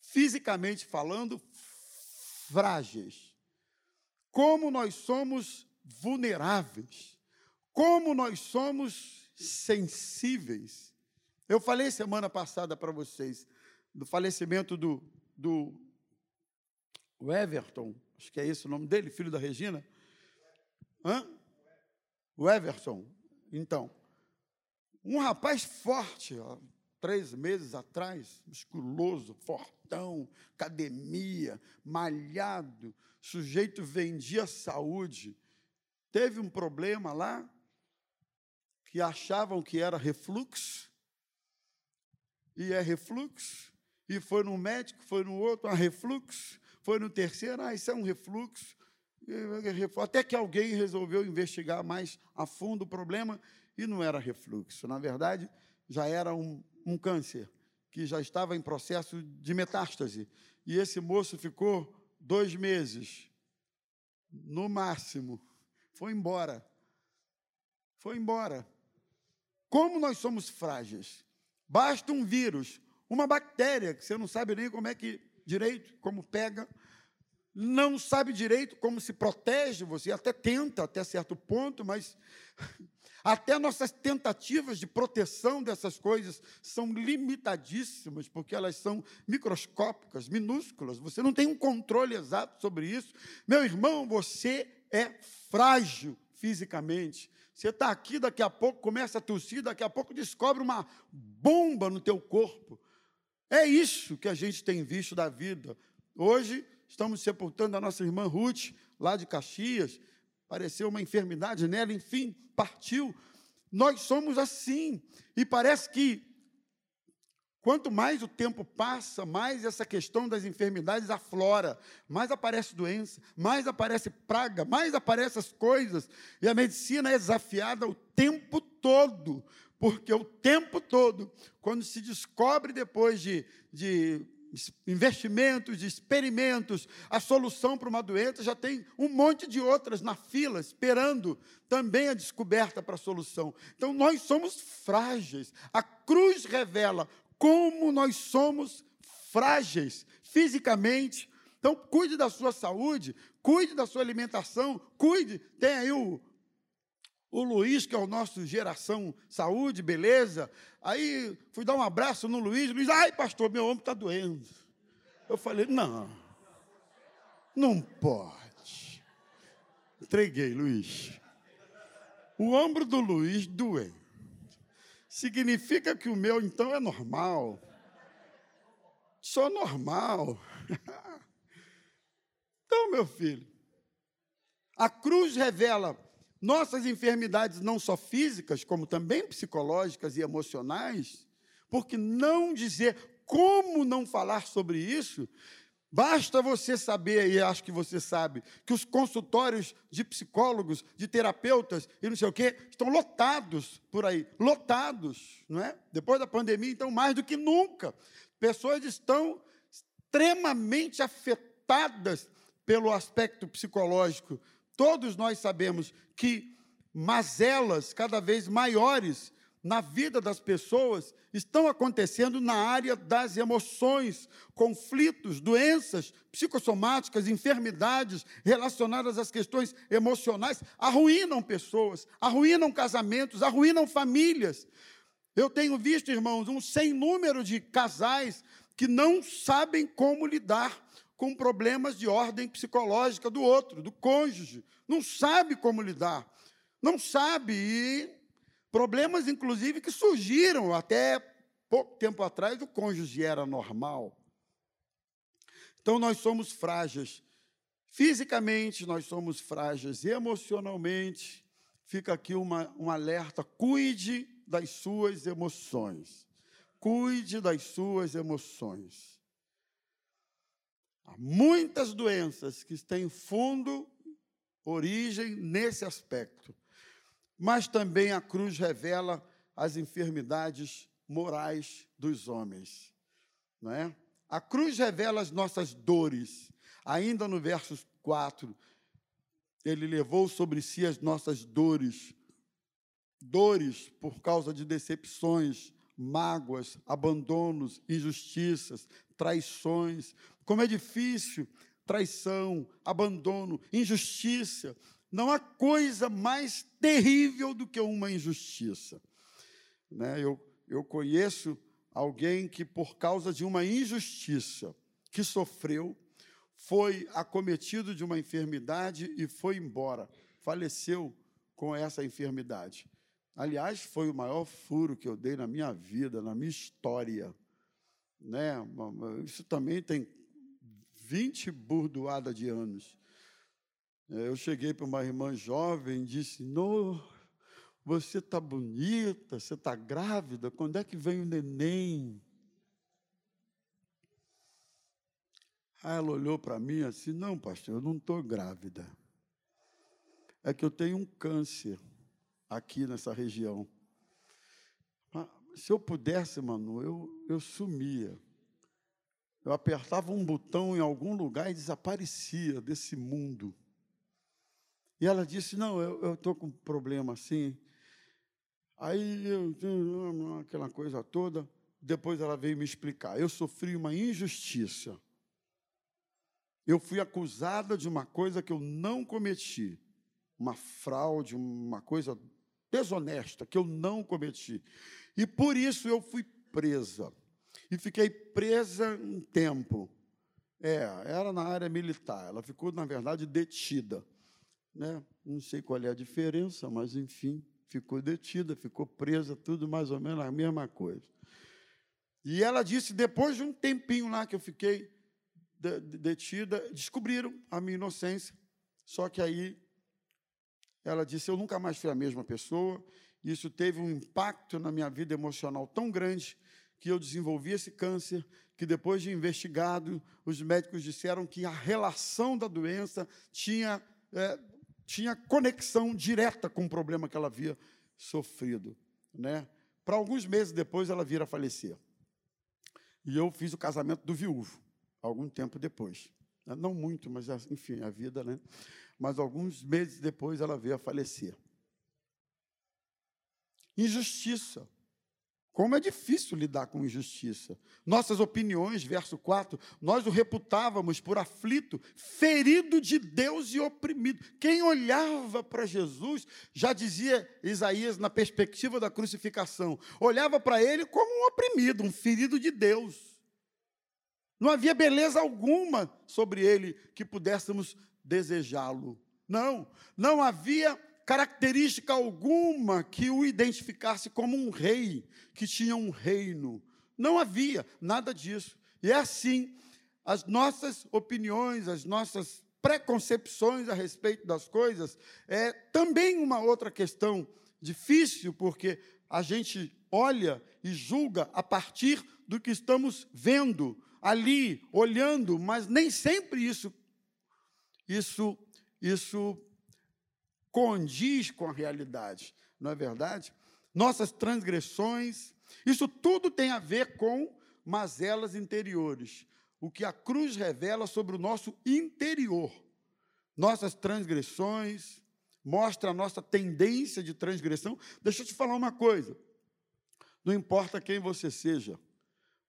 fisicamente 0.00 0.84
falando, 0.86 1.40
frágeis 2.50 3.30
como 4.30 4.70
nós 4.70 4.94
somos 4.94 5.66
vulneráveis, 5.84 7.18
como 7.72 8.14
nós 8.14 8.40
somos 8.40 9.19
sensíveis. 9.42 10.94
Eu 11.48 11.60
falei 11.60 11.90
semana 11.90 12.28
passada 12.28 12.76
para 12.76 12.92
vocês 12.92 13.46
do 13.94 14.06
falecimento 14.06 14.76
do, 14.76 15.02
do 15.36 15.72
Everton, 17.20 17.94
acho 18.16 18.32
que 18.32 18.40
é 18.40 18.46
esse 18.46 18.66
o 18.66 18.68
nome 18.68 18.86
dele, 18.86 19.10
filho 19.10 19.30
da 19.30 19.38
Regina. 19.38 19.84
Hã? 21.04 21.26
O 22.36 22.48
Everton. 22.48 23.06
Então, 23.52 23.90
um 25.04 25.18
rapaz 25.18 25.64
forte, 25.64 26.38
ó, 26.38 26.58
três 27.00 27.34
meses 27.34 27.74
atrás, 27.74 28.42
musculoso, 28.46 29.34
fortão, 29.34 30.28
academia, 30.54 31.60
malhado, 31.84 32.94
sujeito 33.20 33.82
vendia 33.82 34.46
saúde, 34.46 35.36
teve 36.12 36.38
um 36.38 36.48
problema 36.48 37.12
lá, 37.12 37.48
que 38.90 39.00
achavam 39.00 39.62
que 39.62 39.80
era 39.80 39.96
refluxo, 39.96 40.90
e 42.56 42.72
é 42.72 42.80
refluxo, 42.80 43.72
e 44.08 44.20
foi 44.20 44.42
no 44.42 44.58
médico, 44.58 45.02
foi 45.04 45.22
no 45.22 45.38
outro, 45.38 45.68
ah, 45.68 45.74
refluxo, 45.74 46.60
foi 46.82 46.98
no 46.98 47.08
terceiro, 47.08 47.62
ah, 47.62 47.72
isso 47.72 47.90
é 47.90 47.94
um 47.94 48.02
refluxo, 48.02 48.76
até 50.02 50.24
que 50.24 50.34
alguém 50.34 50.74
resolveu 50.74 51.24
investigar 51.24 51.84
mais 51.84 52.18
a 52.34 52.44
fundo 52.44 52.82
o 52.82 52.86
problema, 52.86 53.40
e 53.78 53.86
não 53.86 54.02
era 54.02 54.18
refluxo, 54.18 54.88
na 54.88 54.98
verdade, 54.98 55.48
já 55.88 56.06
era 56.06 56.34
um, 56.34 56.62
um 56.84 56.98
câncer, 56.98 57.48
que 57.92 58.04
já 58.04 58.20
estava 58.20 58.56
em 58.56 58.60
processo 58.60 59.22
de 59.22 59.54
metástase, 59.54 60.28
e 60.66 60.76
esse 60.76 61.00
moço 61.00 61.38
ficou 61.38 61.94
dois 62.18 62.56
meses, 62.56 63.30
no 64.32 64.68
máximo, 64.68 65.40
foi 65.92 66.12
embora. 66.12 66.64
Foi 67.98 68.16
embora. 68.16 68.66
Como 69.70 70.00
nós 70.00 70.18
somos 70.18 70.48
frágeis. 70.48 71.24
Basta 71.68 72.12
um 72.12 72.24
vírus, 72.24 72.80
uma 73.08 73.26
bactéria, 73.26 73.94
que 73.94 74.04
você 74.04 74.18
não 74.18 74.26
sabe 74.26 74.56
nem 74.56 74.68
como 74.68 74.88
é 74.88 74.94
que 74.94 75.20
direito, 75.46 75.94
como 76.00 76.24
pega, 76.24 76.68
não 77.54 77.98
sabe 77.98 78.32
direito 78.32 78.76
como 78.76 79.00
se 79.00 79.12
protege, 79.12 79.84
você 79.84 80.10
até 80.10 80.32
tenta 80.32 80.82
até 80.82 81.02
certo 81.04 81.36
ponto, 81.36 81.84
mas 81.84 82.16
até 83.22 83.58
nossas 83.58 83.92
tentativas 83.92 84.78
de 84.78 84.86
proteção 84.86 85.62
dessas 85.62 85.98
coisas 85.98 86.42
são 86.60 86.92
limitadíssimas, 86.92 88.28
porque 88.28 88.54
elas 88.54 88.76
são 88.76 89.04
microscópicas, 89.26 90.28
minúsculas. 90.28 90.98
Você 90.98 91.22
não 91.22 91.32
tem 91.32 91.46
um 91.46 91.56
controle 91.56 92.16
exato 92.16 92.60
sobre 92.60 92.86
isso. 92.86 93.14
Meu 93.46 93.64
irmão, 93.64 94.06
você 94.06 94.66
é 94.90 95.10
frágil 95.50 96.16
fisicamente. 96.34 97.30
Você 97.54 97.68
está 97.68 97.90
aqui, 97.90 98.18
daqui 98.18 98.42
a 98.42 98.50
pouco 98.50 98.80
começa 98.80 99.18
a 99.18 99.20
tossir, 99.20 99.62
daqui 99.62 99.84
a 99.84 99.90
pouco 99.90 100.14
descobre 100.14 100.62
uma 100.62 100.86
bomba 101.12 101.90
no 101.90 102.00
teu 102.00 102.20
corpo. 102.20 102.80
É 103.50 103.64
isso 103.66 104.16
que 104.16 104.28
a 104.28 104.34
gente 104.34 104.62
tem 104.62 104.84
visto 104.84 105.14
da 105.14 105.28
vida. 105.28 105.76
Hoje 106.14 106.64
estamos 106.88 107.20
sepultando 107.20 107.76
a 107.76 107.80
nossa 107.80 108.04
irmã 108.04 108.26
Ruth, 108.26 108.72
lá 108.98 109.16
de 109.16 109.26
Caxias, 109.26 110.00
apareceu 110.46 110.88
uma 110.88 111.02
enfermidade 111.02 111.66
nela, 111.68 111.92
enfim, 111.92 112.34
partiu. 112.54 113.14
Nós 113.70 114.00
somos 114.00 114.38
assim. 114.38 115.02
E 115.36 115.44
parece 115.44 115.90
que 115.90 116.29
quanto 117.62 117.90
mais 117.90 118.22
o 118.22 118.28
tempo 118.28 118.64
passa, 118.64 119.26
mais 119.26 119.64
essa 119.64 119.84
questão 119.84 120.28
das 120.28 120.44
enfermidades 120.44 121.10
aflora, 121.10 121.78
mais 122.08 122.30
aparece 122.30 122.74
doença, 122.74 123.20
mais 123.36 123.66
aparece 123.66 124.10
praga, 124.10 124.64
mais 124.64 124.94
aparecem 124.94 125.40
as 125.40 125.52
coisas. 125.52 126.08
E 126.40 126.48
a 126.48 126.54
medicina 126.54 127.10
é 127.10 127.18
desafiada 127.18 127.86
o 127.86 127.94
tempo 127.94 128.60
todo, 128.60 129.44
porque 129.78 130.12
o 130.12 130.24
tempo 130.24 130.80
todo, 130.80 131.30
quando 131.60 131.84
se 131.84 132.00
descobre 132.00 132.72
depois 132.72 133.20
de, 133.20 133.44
de 133.72 134.26
investimentos, 134.86 135.78
de 135.78 135.86
experimentos, 135.86 136.88
a 137.08 137.20
solução 137.20 137.76
para 137.76 137.88
uma 137.88 138.02
doença, 138.02 138.42
já 138.42 138.54
tem 138.54 138.84
um 138.98 139.08
monte 139.08 139.46
de 139.46 139.60
outras 139.60 140.00
na 140.00 140.14
fila, 140.14 140.60
esperando 140.60 141.38
também 141.68 142.08
a 142.08 142.14
descoberta 142.14 142.82
para 142.82 142.94
a 142.94 142.98
solução. 142.98 143.54
Então, 143.76 143.92
nós 143.92 144.22
somos 144.22 144.60
frágeis. 144.84 145.52
A 145.72 145.82
cruz 145.82 146.44
revela 146.44 147.08
como 147.40 147.90
nós 147.90 148.16
somos 148.16 148.84
frágeis 149.32 150.04
fisicamente. 150.22 151.26
Então, 151.58 151.74
cuide 151.74 152.14
da 152.14 152.28
sua 152.28 152.52
saúde, 152.52 153.16
cuide 153.42 153.74
da 153.74 153.86
sua 153.86 154.02
alimentação, 154.02 154.78
cuide. 154.98 155.38
Tem 155.58 155.70
aí 155.70 155.90
o, 155.90 156.20
o 157.32 157.42
Luiz, 157.42 157.86
que 157.86 157.94
é 157.94 157.98
o 157.98 158.06
nosso 158.06 158.44
geração 158.44 159.14
saúde, 159.26 159.80
beleza. 159.80 160.50
Aí 160.82 161.36
fui 161.52 161.64
dar 161.64 161.74
um 161.74 161.82
abraço 161.82 162.28
no 162.28 162.38
Luiz, 162.38 162.70
Luiz, 162.72 162.90
ai 162.90 163.10
pastor, 163.10 163.50
meu 163.50 163.64
ombro 163.64 163.80
está 163.80 163.94
doendo. 163.94 164.46
Eu 165.26 165.38
falei, 165.38 165.64
não, 165.64 166.10
não 167.56 167.80
pode. 167.80 169.02
Entreguei, 170.00 170.52
Luiz. 170.52 171.18
O 172.36 172.52
ombro 172.52 172.84
do 172.84 173.00
Luiz 173.00 173.46
doendo. 173.46 173.99
Significa 175.20 175.94
que 175.94 176.08
o 176.08 176.16
meu, 176.16 176.40
então, 176.40 176.74
é 176.74 176.80
normal. 176.80 177.60
Sou 179.20 179.50
normal. 179.50 180.40
Então, 182.72 182.92
meu 182.92 183.04
filho, 183.04 183.44
a 184.76 184.88
cruz 184.88 185.34
revela 185.34 185.98
nossas 186.40 186.86
enfermidades 186.86 187.60
não 187.60 187.80
só 187.80 187.96
físicas, 187.96 188.62
como 188.62 188.86
também 188.86 189.26
psicológicas 189.26 190.16
e 190.16 190.20
emocionais, 190.20 191.26
porque 191.68 191.96
não 191.96 192.54
dizer 192.54 192.96
como 193.26 193.84
não 193.84 194.06
falar 194.06 194.46
sobre 194.46 194.78
isso, 194.78 195.28
basta 195.90 196.40
você 196.42 196.76
saber, 196.76 197.30
e 197.30 197.40
acho 197.40 197.64
que 197.64 197.72
você 197.72 198.00
sabe, 198.00 198.42
que 198.64 198.72
os 198.72 198.84
consultórios 198.84 199.74
de 199.90 200.04
psicólogos, 200.04 200.84
de 200.96 201.08
terapeutas 201.08 201.88
e 202.02 202.08
não 202.08 202.16
sei 202.16 202.28
o 202.28 202.32
quê, 202.32 202.56
estão 202.70 202.88
lotados 202.88 203.80
por 203.90 204.04
aí, 204.06 204.26
lotados, 204.38 205.42
não 205.48 205.62
é? 205.62 205.76
Depois 205.92 206.20
da 206.20 206.26
pandemia, 206.26 206.70
então, 206.70 206.90
mais 206.90 207.14
do 207.14 207.24
que 207.24 207.36
nunca, 207.36 207.94
pessoas 208.38 208.84
estão 208.84 209.40
extremamente 209.70 211.02
afetadas 211.02 212.28
pelo 212.64 212.92
aspecto 212.92 213.48
psicológico 213.48 214.40
Todos 214.80 215.14
nós 215.14 215.38
sabemos 215.38 215.92
que 216.16 216.56
mazelas 216.90 217.92
cada 217.92 218.18
vez 218.18 218.48
maiores 218.48 219.30
na 219.62 219.80
vida 219.80 220.20
das 220.20 220.40
pessoas 220.40 221.14
estão 221.32 221.68
acontecendo 221.68 222.40
na 222.40 222.54
área 222.54 222.96
das 222.96 223.36
emoções, 223.36 224.28
conflitos, 224.54 225.40
doenças 225.40 226.12
psicossomáticas, 226.32 227.28
enfermidades 227.28 228.24
relacionadas 228.44 229.18
às 229.18 229.30
questões 229.30 229.74
emocionais, 229.90 230.62
arruinam 230.78 231.42
pessoas, 231.42 232.06
arruinam 232.20 232.72
casamentos, 232.72 233.42
arruinam 233.42 233.86
famílias. 233.86 234.66
Eu 235.36 235.50
tenho 235.50 235.78
visto, 235.78 236.10
irmãos, 236.10 236.48
um 236.48 236.60
sem 236.60 236.92
número 236.92 237.44
de 237.44 237.60
casais 237.60 238.42
que 238.76 238.88
não 238.88 239.22
sabem 239.22 239.86
como 239.86 240.26
lidar 240.26 240.82
com 241.16 241.34
problemas 241.34 241.98
de 241.98 242.08
ordem 242.08 242.48
psicológica 242.48 243.28
do 243.30 243.42
outro, 243.42 243.82
do 243.82 243.92
cônjuge. 243.92 244.64
Não 244.88 245.02
sabe 245.02 245.54
como 245.54 245.82
lidar. 245.82 246.26
Não 246.82 246.98
sabe. 246.98 247.52
E 247.54 248.19
problemas, 248.70 249.28
inclusive, 249.28 249.80
que 249.80 249.90
surgiram 249.90 250.72
até 250.72 251.18
pouco 251.68 251.96
tempo 251.96 252.22
atrás, 252.22 252.60
o 252.60 252.66
cônjuge 252.66 253.24
era 253.24 253.46
normal. 253.46 254.16
Então, 255.80 255.98
nós 255.98 256.18
somos 256.18 256.52
frágeis. 256.52 257.22
Fisicamente, 257.90 258.86
nós 258.86 259.06
somos 259.06 259.40
frágeis. 259.40 260.04
Emocionalmente, 260.04 261.44
fica 261.84 262.12
aqui 262.12 262.34
uma, 262.34 262.72
um 262.78 262.90
alerta: 262.90 263.42
cuide 263.42 264.28
das 264.46 264.70
suas 264.70 265.26
emoções. 265.26 266.26
Cuide 266.78 267.40
das 267.40 267.62
suas 267.62 268.14
emoções. 268.14 269.20
Há 271.04 271.14
muitas 271.18 271.92
doenças 271.92 272.62
que 272.62 272.78
têm 272.78 273.08
fundo, 273.08 273.88
origem 274.64 275.34
nesse 275.36 275.84
aspecto. 275.84 276.54
Mas 277.42 277.66
também 277.66 278.12
a 278.12 278.20
cruz 278.20 278.58
revela 278.58 279.26
as 279.56 279.78
enfermidades 279.78 280.86
morais 281.08 281.88
dos 281.98 282.28
homens. 282.28 282.92
Não 283.62 283.72
é? 283.72 283.96
A 284.28 284.42
cruz 284.42 284.76
revela 284.76 285.22
as 285.22 285.30
nossas 285.30 285.72
dores. 285.72 286.52
Ainda 286.84 287.26
no 287.26 287.40
verso 287.40 287.78
4, 288.02 288.54
ele 289.64 289.86
levou 289.86 290.28
sobre 290.28 290.60
si 290.60 290.84
as 290.84 291.00
nossas 291.00 291.42
dores. 291.42 292.14
Dores 293.18 293.90
por 294.00 294.20
causa 294.20 294.52
de 294.52 294.62
decepções, 294.62 295.72
mágoas, 295.96 296.76
abandonos, 296.86 297.80
injustiças, 297.88 298.86
traições. 299.16 300.14
Como 300.44 300.60
é 300.60 300.66
difícil 300.66 301.48
traição, 301.90 302.68
abandono, 302.84 303.60
injustiça. 303.72 304.76
Não 305.10 305.30
há 305.30 305.38
coisa 305.38 306.08
mais 306.08 306.64
terrível 306.80 307.52
do 307.52 307.66
que 307.66 307.80
uma 307.80 308.10
injustiça. 308.10 309.00
Né? 309.90 310.22
Eu, 310.22 310.40
eu 310.68 310.84
conheço 310.84 311.58
alguém 311.92 312.46
que, 312.46 312.64
por 312.64 312.96
causa 312.96 313.32
de 313.32 313.44
uma 313.44 313.64
injustiça 313.64 314.74
que 315.10 315.24
sofreu, 315.24 315.96
foi 316.54 317.08
acometido 317.12 317.94
de 317.94 318.04
uma 318.04 318.18
enfermidade 318.18 319.12
e 319.16 319.26
foi 319.26 319.56
embora. 319.56 320.08
Faleceu 320.38 321.16
com 321.56 321.74
essa 321.74 322.04
enfermidade. 322.04 322.86
Aliás, 323.34 323.80
foi 323.80 324.10
o 324.10 324.14
maior 324.14 324.44
furo 324.44 324.96
que 324.96 325.08
eu 325.08 325.16
dei 325.16 325.34
na 325.34 325.46
minha 325.46 325.72
vida, 325.72 326.22
na 326.22 326.34
minha 326.34 326.50
história. 326.50 327.34
Né? 328.20 328.54
Isso 329.24 329.42
também 329.42 329.82
tem 329.82 330.06
20 331.06 331.50
burdoadas 331.50 332.34
de 332.34 332.48
anos. 332.48 332.99
É, 334.10 334.26
eu 334.26 334.34
cheguei 334.34 334.74
para 334.74 334.84
uma 334.84 335.04
irmã 335.04 335.32
jovem 335.32 336.02
e 336.02 336.04
disse: 336.04 336.42
No, 336.42 337.00
você 337.84 338.18
está 338.18 338.40
bonita, 338.40 339.38
você 339.38 339.54
está 339.54 339.76
grávida, 339.76 340.50
quando 340.50 340.76
é 340.76 340.84
que 340.84 340.96
vem 340.96 341.20
o 341.20 341.24
neném? 341.24 342.20
Aí 345.82 345.96
ela 345.96 346.10
olhou 346.10 346.36
para 346.38 346.58
mim 346.58 346.82
assim: 346.82 347.12
Não, 347.12 347.38
pastor, 347.38 347.76
eu 347.76 347.80
não 347.80 347.96
estou 347.96 348.20
grávida. 348.20 348.84
É 350.42 350.52
que 350.52 350.64
eu 350.64 350.70
tenho 350.70 350.96
um 350.96 351.06
câncer 351.06 351.78
aqui 352.48 352.88
nessa 352.88 353.12
região. 353.12 353.68
Se 355.54 355.72
eu 355.72 355.78
pudesse, 355.78 356.40
mano, 356.40 356.82
eu, 356.82 357.26
eu 357.28 357.38
sumia. 357.38 358.18
Eu 359.44 359.52
apertava 359.52 360.10
um 360.10 360.24
botão 360.24 360.76
em 360.76 360.80
algum 360.80 361.14
lugar 361.14 361.50
e 361.50 361.54
desaparecia 361.54 362.60
desse 362.60 362.96
mundo. 362.96 363.54
E 365.00 365.06
ela 365.06 365.24
disse: 365.24 365.56
Não, 365.56 365.80
eu 365.80 366.14
estou 366.14 366.34
com 366.34 366.46
um 366.46 366.50
problema 366.50 367.14
assim. 367.14 367.56
Aí, 368.78 369.26
eu, 369.26 369.54
aquela 370.40 370.68
coisa 370.68 371.02
toda. 371.02 371.48
Depois 371.82 372.20
ela 372.20 372.36
veio 372.36 372.56
me 372.56 372.64
explicar. 372.64 373.18
Eu 373.18 373.28
sofri 373.28 373.74
uma 373.74 373.94
injustiça. 373.94 375.00
Eu 376.66 376.78
fui 376.78 377.00
acusada 377.00 377.76
de 377.76 377.88
uma 377.88 378.04
coisa 378.04 378.42
que 378.42 378.52
eu 378.52 378.60
não 378.60 379.04
cometi. 379.04 379.78
Uma 380.38 380.54
fraude, 380.54 381.34
uma 381.34 381.80
coisa 381.80 382.18
desonesta 382.70 383.46
que 383.46 383.56
eu 383.56 383.64
não 383.64 384.02
cometi. 384.02 384.62
E 385.16 385.26
por 385.26 385.56
isso 385.56 385.88
eu 385.88 386.00
fui 386.00 386.22
presa 386.52 387.12
e 387.70 387.78
fiquei 387.78 388.10
presa 388.10 388.96
um 388.96 389.20
tempo. 389.20 389.88
É, 390.60 390.82
era 391.06 391.32
na 391.32 391.42
área 391.42 391.68
militar. 391.68 392.28
Ela 392.28 392.42
ficou, 392.42 392.70
na 392.72 392.84
verdade, 392.84 393.26
detida. 393.26 394.04
Né? 394.74 395.02
Não 395.24 395.40
sei 395.40 395.62
qual 395.62 395.80
é 395.82 395.88
a 395.88 395.94
diferença, 395.94 396.70
mas, 396.70 396.94
enfim, 396.94 397.44
ficou 397.68 398.00
detida, 398.00 398.54
ficou 398.54 398.86
presa, 398.86 399.36
tudo 399.36 399.68
mais 399.68 399.90
ou 399.90 400.00
menos 400.00 400.24
a 400.24 400.30
mesma 400.30 400.66
coisa. 400.68 401.06
E 402.24 402.42
ela 402.42 402.62
disse, 402.62 402.92
depois 402.92 403.36
de 403.36 403.42
um 403.42 403.52
tempinho 403.52 404.10
lá 404.10 404.26
que 404.26 404.34
eu 404.34 404.40
fiquei 404.40 404.90
detida, 405.98 406.68
descobriram 406.72 407.34
a 407.50 407.60
minha 407.60 407.74
inocência. 407.74 408.34
Só 408.84 409.08
que 409.08 409.20
aí 409.20 409.58
ela 410.84 411.04
disse: 411.04 411.30
Eu 411.30 411.36
nunca 411.36 411.58
mais 411.58 411.78
fui 411.78 411.90
a 411.90 411.94
mesma 411.94 412.24
pessoa. 412.24 412.82
Isso 413.22 413.50
teve 413.50 413.78
um 413.78 413.90
impacto 413.90 414.58
na 414.58 414.72
minha 414.72 414.88
vida 414.88 415.12
emocional 415.12 415.66
tão 415.66 415.90
grande 415.90 416.36
que 416.78 416.90
eu 416.90 416.98
desenvolvi 416.98 417.52
esse 417.52 417.70
câncer, 417.70 418.26
que 418.56 418.64
depois 418.64 419.02
de 419.02 419.10
investigado, 419.10 420.02
os 420.24 420.40
médicos 420.40 420.82
disseram 420.82 421.26
que 421.26 421.44
a 421.44 421.50
relação 421.50 422.38
da 422.38 422.48
doença 422.48 423.06
tinha, 423.30 423.82
é, 424.14 424.38
tinha 424.90 425.14
conexão 425.14 425.94
direta 425.94 426.50
com 426.50 426.64
o 426.64 426.68
problema 426.68 427.08
que 427.08 427.16
ela 427.16 427.28
havia 427.28 427.56
sofrido. 427.96 428.76
Né? 429.14 429.46
Para 429.84 429.94
alguns 429.94 430.26
meses 430.26 430.52
depois, 430.52 430.90
ela 430.90 431.04
vira 431.04 431.22
a 431.22 431.26
falecer. 431.28 431.78
E 433.06 433.16
eu 433.16 433.30
fiz 433.30 433.52
o 433.52 433.56
casamento 433.56 434.04
do 434.04 434.12
viúvo, 434.12 434.60
algum 435.00 435.28
tempo 435.28 435.60
depois. 435.60 436.10
Não 436.44 436.74
muito, 436.74 437.08
mas 437.08 437.28
enfim, 437.48 437.82
a 437.82 437.88
vida, 437.88 438.24
né? 438.24 438.40
Mas 438.98 439.20
alguns 439.20 439.62
meses 439.62 440.00
depois 440.00 440.40
ela 440.40 440.58
veio 440.58 440.74
a 440.74 440.78
falecer. 440.78 441.36
Injustiça. 443.76 444.68
Como 445.52 445.74
é 445.74 445.80
difícil 445.80 446.38
lidar 446.38 446.68
com 446.68 446.84
injustiça. 446.84 447.58
Nossas 447.84 448.20
opiniões, 448.20 448.84
verso 448.84 449.18
4, 449.18 449.58
nós 449.80 450.06
o 450.06 450.10
reputávamos 450.10 451.00
por 451.00 451.18
aflito, 451.18 451.80
ferido 451.96 452.80
de 452.80 452.98
Deus 452.98 453.52
e 453.52 453.60
oprimido. 453.60 454.24
Quem 454.38 454.62
olhava 454.62 455.42
para 455.42 455.66
Jesus, 455.66 456.26
já 456.54 456.72
dizia 456.72 457.28
Isaías 457.42 457.98
na 457.98 458.08
perspectiva 458.08 458.78
da 458.78 458.90
crucificação, 458.90 459.78
olhava 459.98 460.38
para 460.38 460.62
ele 460.62 460.86
como 460.86 461.10
um 461.10 461.26
oprimido, 461.26 461.82
um 461.82 461.90
ferido 461.90 462.38
de 462.38 462.50
Deus. 462.50 463.18
Não 464.38 464.50
havia 464.50 464.72
beleza 464.72 465.20
alguma 465.20 465.92
sobre 466.06 466.42
ele 466.42 466.74
que 466.94 467.04
pudéssemos 467.04 467.76
desejá-lo. 468.04 468.98
Não, 469.28 469.68
não 469.96 470.22
havia 470.22 470.80
característica 471.10 471.92
alguma 471.92 472.84
que 472.84 473.10
o 473.10 473.26
identificasse 473.26 474.08
como 474.08 474.36
um 474.36 474.48
rei, 474.48 475.04
que 475.34 475.44
tinha 475.44 475.74
um 475.74 475.90
reino. 475.90 476.62
Não 476.96 477.18
havia 477.18 477.66
nada 477.80 478.14
disso. 478.14 478.56
E 478.80 478.92
é 478.92 478.94
assim, 478.94 479.52
as 480.04 480.24
nossas 480.24 480.86
opiniões, 480.92 481.66
as 481.66 481.84
nossas 481.84 482.44
preconcepções 482.62 483.68
a 483.68 483.74
respeito 483.74 484.24
das 484.24 484.46
coisas 484.46 484.96
é 485.26 485.52
também 485.52 486.16
uma 486.16 486.38
outra 486.38 486.70
questão 486.70 487.26
difícil, 487.60 488.32
porque 488.32 488.78
a 489.08 489.20
gente 489.20 489.76
olha 489.90 490.40
e 490.62 490.72
julga 490.72 491.28
a 491.32 491.42
partir 491.42 492.00
do 492.28 492.38
que 492.38 492.52
estamos 492.52 493.08
vendo 493.12 493.76
ali, 494.00 494.62
olhando, 494.70 495.40
mas 495.40 495.66
nem 495.66 495.90
sempre 495.90 496.46
isso 496.46 496.72
isso 497.88 498.38
isso 498.80 499.36
condiz 500.50 501.30
com 501.30 501.48
a 501.48 501.52
realidade, 501.52 502.34
não 502.58 502.70
é 502.70 502.74
verdade? 502.74 503.32
Nossas 503.74 504.10
transgressões, 504.10 505.34
isso 505.64 505.86
tudo 505.86 506.30
tem 506.30 506.50
a 506.50 506.58
ver 506.58 506.96
com 506.96 507.32
mazelas 507.64 508.34
interiores, 508.34 509.26
o 509.60 509.70
que 509.70 509.84
a 509.84 509.92
cruz 509.92 510.36
revela 510.36 510.86
sobre 510.86 511.16
o 511.16 511.18
nosso 511.18 511.56
interior. 511.64 512.52
Nossas 513.36 513.74
transgressões, 513.74 515.00
mostra 515.44 515.90
a 515.90 515.94
nossa 515.94 516.20
tendência 516.20 517.02
de 517.02 517.14
transgressão. 517.14 517.78
Deixa 518.02 518.22
eu 518.22 518.26
te 518.26 518.34
falar 518.34 518.54
uma 518.54 518.72
coisa. 518.72 519.16
Não 520.24 520.34
importa 520.34 520.80
quem 520.80 520.98
você 520.98 521.30
seja, 521.30 521.78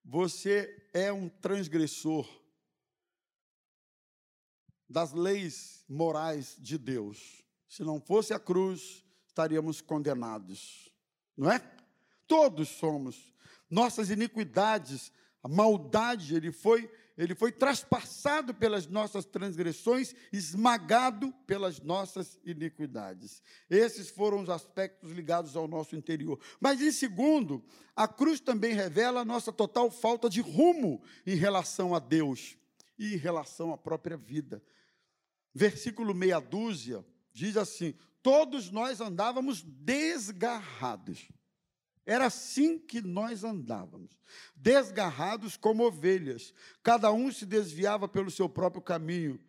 você 0.04 0.88
é 0.92 1.12
um 1.12 1.28
transgressor 1.28 2.28
das 4.88 5.12
leis 5.12 5.84
morais 5.88 6.56
de 6.58 6.76
Deus. 6.76 7.42
Se 7.72 7.82
não 7.82 7.98
fosse 7.98 8.34
a 8.34 8.38
cruz, 8.38 9.02
estaríamos 9.26 9.80
condenados, 9.80 10.92
não 11.34 11.50
é? 11.50 11.58
Todos 12.28 12.68
somos. 12.68 13.32
Nossas 13.70 14.10
iniquidades, 14.10 15.10
a 15.42 15.48
maldade, 15.48 16.36
ele 16.36 16.52
foi, 16.52 16.92
ele 17.16 17.34
foi 17.34 17.50
traspassado 17.50 18.52
pelas 18.52 18.86
nossas 18.86 19.24
transgressões, 19.24 20.14
esmagado 20.30 21.32
pelas 21.46 21.80
nossas 21.80 22.38
iniquidades. 22.44 23.42
Esses 23.70 24.10
foram 24.10 24.42
os 24.42 24.50
aspectos 24.50 25.10
ligados 25.10 25.56
ao 25.56 25.66
nosso 25.66 25.96
interior. 25.96 26.38
Mas 26.60 26.78
em 26.82 26.92
segundo, 26.92 27.64
a 27.96 28.06
cruz 28.06 28.38
também 28.38 28.74
revela 28.74 29.22
a 29.22 29.24
nossa 29.24 29.50
total 29.50 29.90
falta 29.90 30.28
de 30.28 30.42
rumo 30.42 31.02
em 31.26 31.36
relação 31.36 31.94
a 31.94 31.98
Deus 31.98 32.54
e 32.98 33.14
em 33.14 33.16
relação 33.16 33.72
à 33.72 33.78
própria 33.78 34.18
vida. 34.18 34.62
Versículo 35.54 36.14
meia 36.14 36.38
dúzia 36.38 37.02
diz 37.32 37.56
assim: 37.56 37.94
todos 38.22 38.70
nós 38.70 39.00
andávamos 39.00 39.62
desgarrados. 39.62 41.28
Era 42.04 42.26
assim 42.26 42.78
que 42.78 43.00
nós 43.00 43.44
andávamos, 43.44 44.10
desgarrados 44.56 45.56
como 45.56 45.84
ovelhas. 45.84 46.52
Cada 46.82 47.12
um 47.12 47.30
se 47.30 47.46
desviava 47.46 48.08
pelo 48.08 48.30
seu 48.30 48.48
próprio 48.48 48.82
caminho. 48.82 49.40